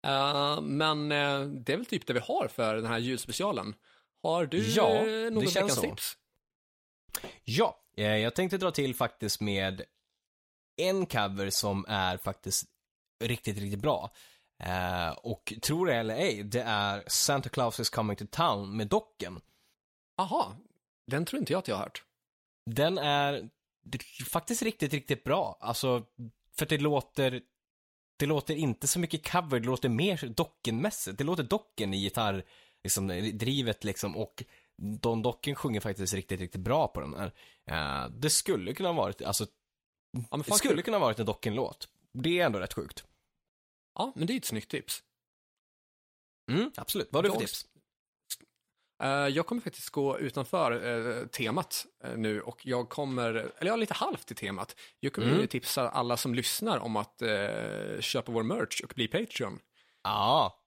[0.07, 3.75] Uh, men uh, det är väl typ det vi har för den här julspecialen.
[4.23, 6.17] Har du ja, något veckans tips?
[7.45, 9.83] Ja, eh, jag tänkte dra till faktiskt med
[10.77, 12.65] en cover som är faktiskt
[13.25, 14.11] riktigt, riktigt bra.
[14.67, 18.89] Uh, och tror det eller ej, det är Santa Claus is coming to town med
[18.89, 19.41] docken.
[20.17, 20.57] Aha,
[21.07, 22.05] den tror inte jag att jag har hört.
[22.71, 23.49] Den är
[24.27, 25.59] faktiskt riktigt, riktigt bra.
[25.61, 26.07] Alltså,
[26.57, 27.43] för det låter,
[28.19, 31.19] det låter inte så mycket cover, det låter mer dockenmässigt.
[31.19, 32.45] Det låter docken i gitarr,
[32.83, 34.45] liksom, drivet liksom, och
[34.77, 37.33] Don Docken sjunger faktiskt riktigt, riktigt bra på den här.
[37.71, 39.47] Uh, det skulle kunna ha varit, alltså,
[40.31, 41.89] ja, det skulle kunna ha varit en Docken-låt.
[42.13, 43.05] Det är ändå rätt sjukt.
[43.99, 45.03] Ja, men det är ett snyggt tips.
[46.51, 47.09] Mm, absolut.
[47.11, 47.67] Vad har du för tips?
[49.03, 53.77] Uh, jag kommer faktiskt gå utanför uh, temat uh, nu och jag kommer, eller ja,
[53.77, 54.77] lite halvt i temat.
[55.01, 55.49] Jag kommer mm.
[55.49, 57.23] tipsa alla som lyssnar om att
[58.01, 59.59] köpa vår merch och bli Patreon.
[60.03, 60.62] Ja.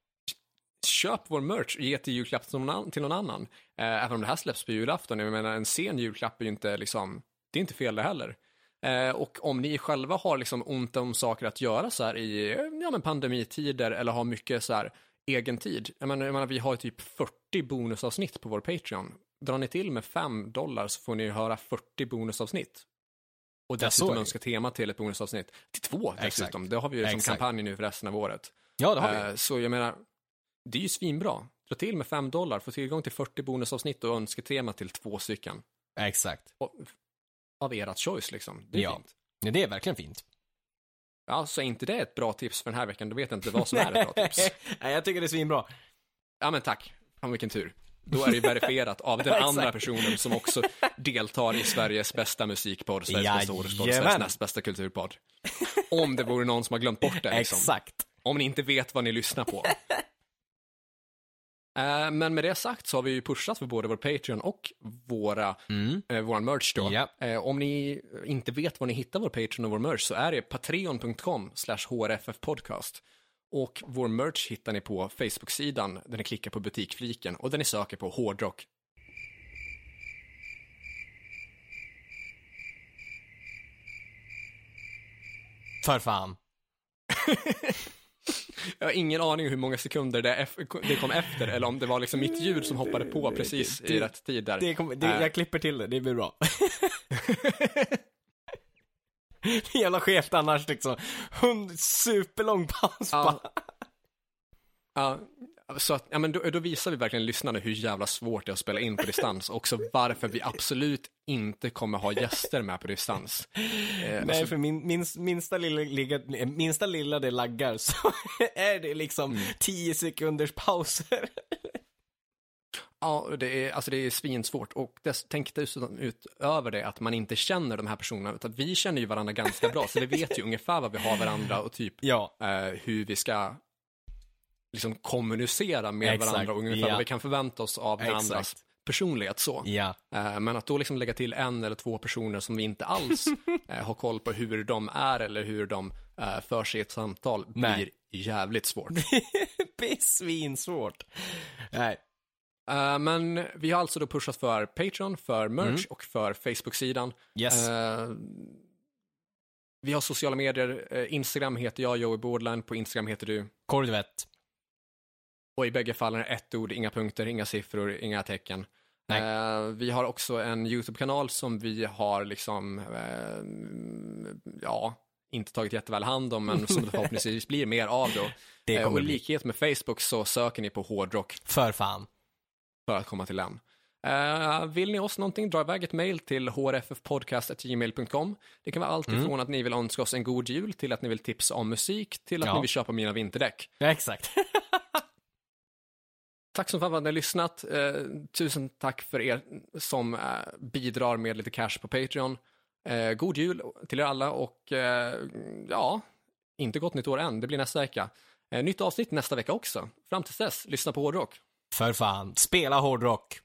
[0.88, 3.47] Köp vår merch ge till julklapp till någon, till någon annan.
[3.77, 6.77] även om det här släpps på julafton, jag menar en sen julklapp är ju inte
[6.77, 7.21] liksom,
[7.51, 8.36] det är inte fel det heller.
[8.86, 12.51] Eh, och om ni själva har liksom ont om saker att göra så här i
[12.81, 14.93] ja, men pandemitider eller har mycket så här
[15.27, 15.89] egen tid.
[15.99, 19.13] Jag menar, jag menar, vi har typ 40 bonusavsnitt på vår Patreon.
[19.41, 22.83] Drar ni till med 5 dollar så får ni höra 40 bonusavsnitt.
[23.69, 25.51] Och dessutom önska tema till ett bonusavsnitt.
[25.71, 26.61] Till två dessutom.
[26.61, 26.69] Exakt.
[26.69, 27.39] Det har vi ju som Exakt.
[27.39, 28.51] kampanj nu för resten av året.
[28.77, 29.29] Ja, det har vi.
[29.29, 29.95] Eh, så jag menar,
[30.66, 31.47] det är ju svinbra.
[31.70, 35.63] Dra till med 5 dollar, få tillgång till 40 bonusavsnitt och önsketema till två stycken.
[35.99, 36.53] Exakt.
[36.57, 36.74] Och
[37.59, 38.68] av ert choice liksom.
[38.70, 38.95] Det är ja.
[38.95, 39.16] fint.
[39.39, 40.26] Ja, det är verkligen fint.
[41.28, 43.38] Ja, så är inte det ett bra tips för den här veckan, då vet jag
[43.38, 44.51] inte vad som är ett bra tips.
[44.82, 45.66] Nej, jag tycker det är svinbra.
[46.39, 46.93] Ja, men tack.
[47.22, 47.74] Fan vilken tur.
[48.03, 50.61] Då är det verifierat av den andra personen som också
[50.97, 55.16] deltar i Sveriges bästa musikpodd, Sveriges ja, bästa årspodd, Sveriges näst bästa kulturpodd.
[55.91, 57.38] Om det vore någon som har glömt bort det.
[57.38, 57.57] Liksom.
[57.57, 57.95] Exakt.
[58.24, 59.63] Om ni inte vet vad ni lyssnar på.
[61.78, 64.73] Eh, men med det sagt så har vi ju pushat för både vår Patreon och
[65.05, 66.01] våra, mm.
[66.09, 66.91] eh, vår merch då.
[66.91, 67.09] Yep.
[67.21, 70.32] Eh, om ni inte vet var ni hittar vår Patreon och vår merch så är
[70.32, 73.03] det patreon.com hrffpodcast.
[73.51, 77.63] Och vår merch hittar ni på Facebook-sidan där ni klickar på butikfliken och där ni
[77.63, 78.67] söker på hårdrock.
[85.86, 86.36] För fan.
[88.80, 90.47] Jag har ingen aning hur många sekunder det,
[90.88, 93.99] det kom efter, eller om det var liksom mitt ljud som hoppade på precis i
[93.99, 94.59] rätt tid där.
[94.59, 96.38] Det kom, det, jag klipper till det, det blir bra.
[99.74, 100.95] Jävla skevt annars liksom.
[101.41, 103.41] Hund, superlång paus ja.
[104.95, 105.20] ja,
[105.78, 108.53] så att, ja men då, då, visar vi verkligen lyssnarna hur jävla svårt det är
[108.53, 109.49] att spela in på distans.
[109.49, 113.47] och Också varför vi absolut inte kommer ha gäster med på distans.
[113.53, 113.61] Eh,
[114.01, 114.45] Nej, alltså...
[114.45, 118.11] för min, min, minsta, lilla, minsta lilla det laggar så
[118.55, 119.43] är det liksom mm.
[119.59, 121.30] tio sekunders pauser.
[122.99, 126.99] Ja, det är, alltså det är svinsvårt och dess, tänk dessutom ut över det att
[126.99, 130.05] man inte känner de här personerna, utan vi känner ju varandra ganska bra, så vi
[130.05, 132.38] vet ju ungefär vad vi har varandra och typ ja.
[132.41, 133.55] eh, hur vi ska
[134.76, 136.32] liksom kommunicera med Exakt.
[136.32, 136.89] varandra och ungefär ja.
[136.89, 138.55] vad vi kan förvänta oss av varandras
[138.86, 139.63] personlighet så.
[139.65, 139.95] Ja.
[140.15, 143.26] Eh, men att då liksom lägga till en eller två personer som vi inte alls
[143.67, 147.45] eh, har koll på hur de är eller hur de eh, för sig ett samtal
[147.55, 147.76] Nej.
[147.76, 147.89] blir
[148.26, 148.89] jävligt svårt.
[149.57, 151.03] det blir svinsvårt.
[151.71, 151.97] Nej.
[152.99, 155.86] Men vi har alltså då pushat för Patreon, för merch mm.
[155.89, 157.13] och för Facebook-sidan.
[157.39, 157.69] Yes.
[159.82, 161.05] Vi har sociala medier.
[161.09, 162.61] Instagram heter jag, Joey Bordline.
[162.61, 163.45] På Instagram heter du?
[163.65, 164.28] Kordvett.
[165.56, 168.66] Och i bägge fallen är ett ord, inga punkter, inga siffror, inga tecken.
[169.12, 174.93] Uh, vi har också en YouTube-kanal som vi har liksom, uh, ja,
[175.32, 178.22] inte tagit jätteväl hand om, men som det förhoppningsvis blir mer av då.
[178.66, 181.38] Det uh, och i likhet med Facebook så söker ni på hårdrock.
[181.45, 182.08] För fan.
[182.86, 183.60] För att komma till den.
[184.08, 188.36] Uh, vill ni oss någonting, dra iväg ett mail till hrffpodcast.gmail.com.
[188.64, 189.39] Det kan vara allt ifrån mm.
[189.39, 192.26] att ni vill önska oss en god jul till att ni vill tipsa om musik
[192.26, 192.53] till att ja.
[192.53, 193.70] ni vill köpa mina vinterdäck.
[193.78, 194.30] Ja, exakt.
[196.56, 197.64] Tack så fan för att ni har lyssnat.
[197.72, 197.93] Eh,
[198.32, 199.41] tusen tack för er
[199.80, 200.20] som eh,
[200.60, 202.38] bidrar med lite cash på Patreon.
[202.89, 205.16] Eh, god jul till er alla och eh,
[205.70, 206.01] ja,
[206.58, 207.39] inte gott nytt år än.
[207.39, 208.10] Det blir nästa vecka.
[208.51, 209.89] Eh, nytt avsnitt nästa vecka också.
[210.10, 211.39] Fram tills dess, lyssna på hårdrock.
[211.74, 213.39] För fan, spela hårdrock.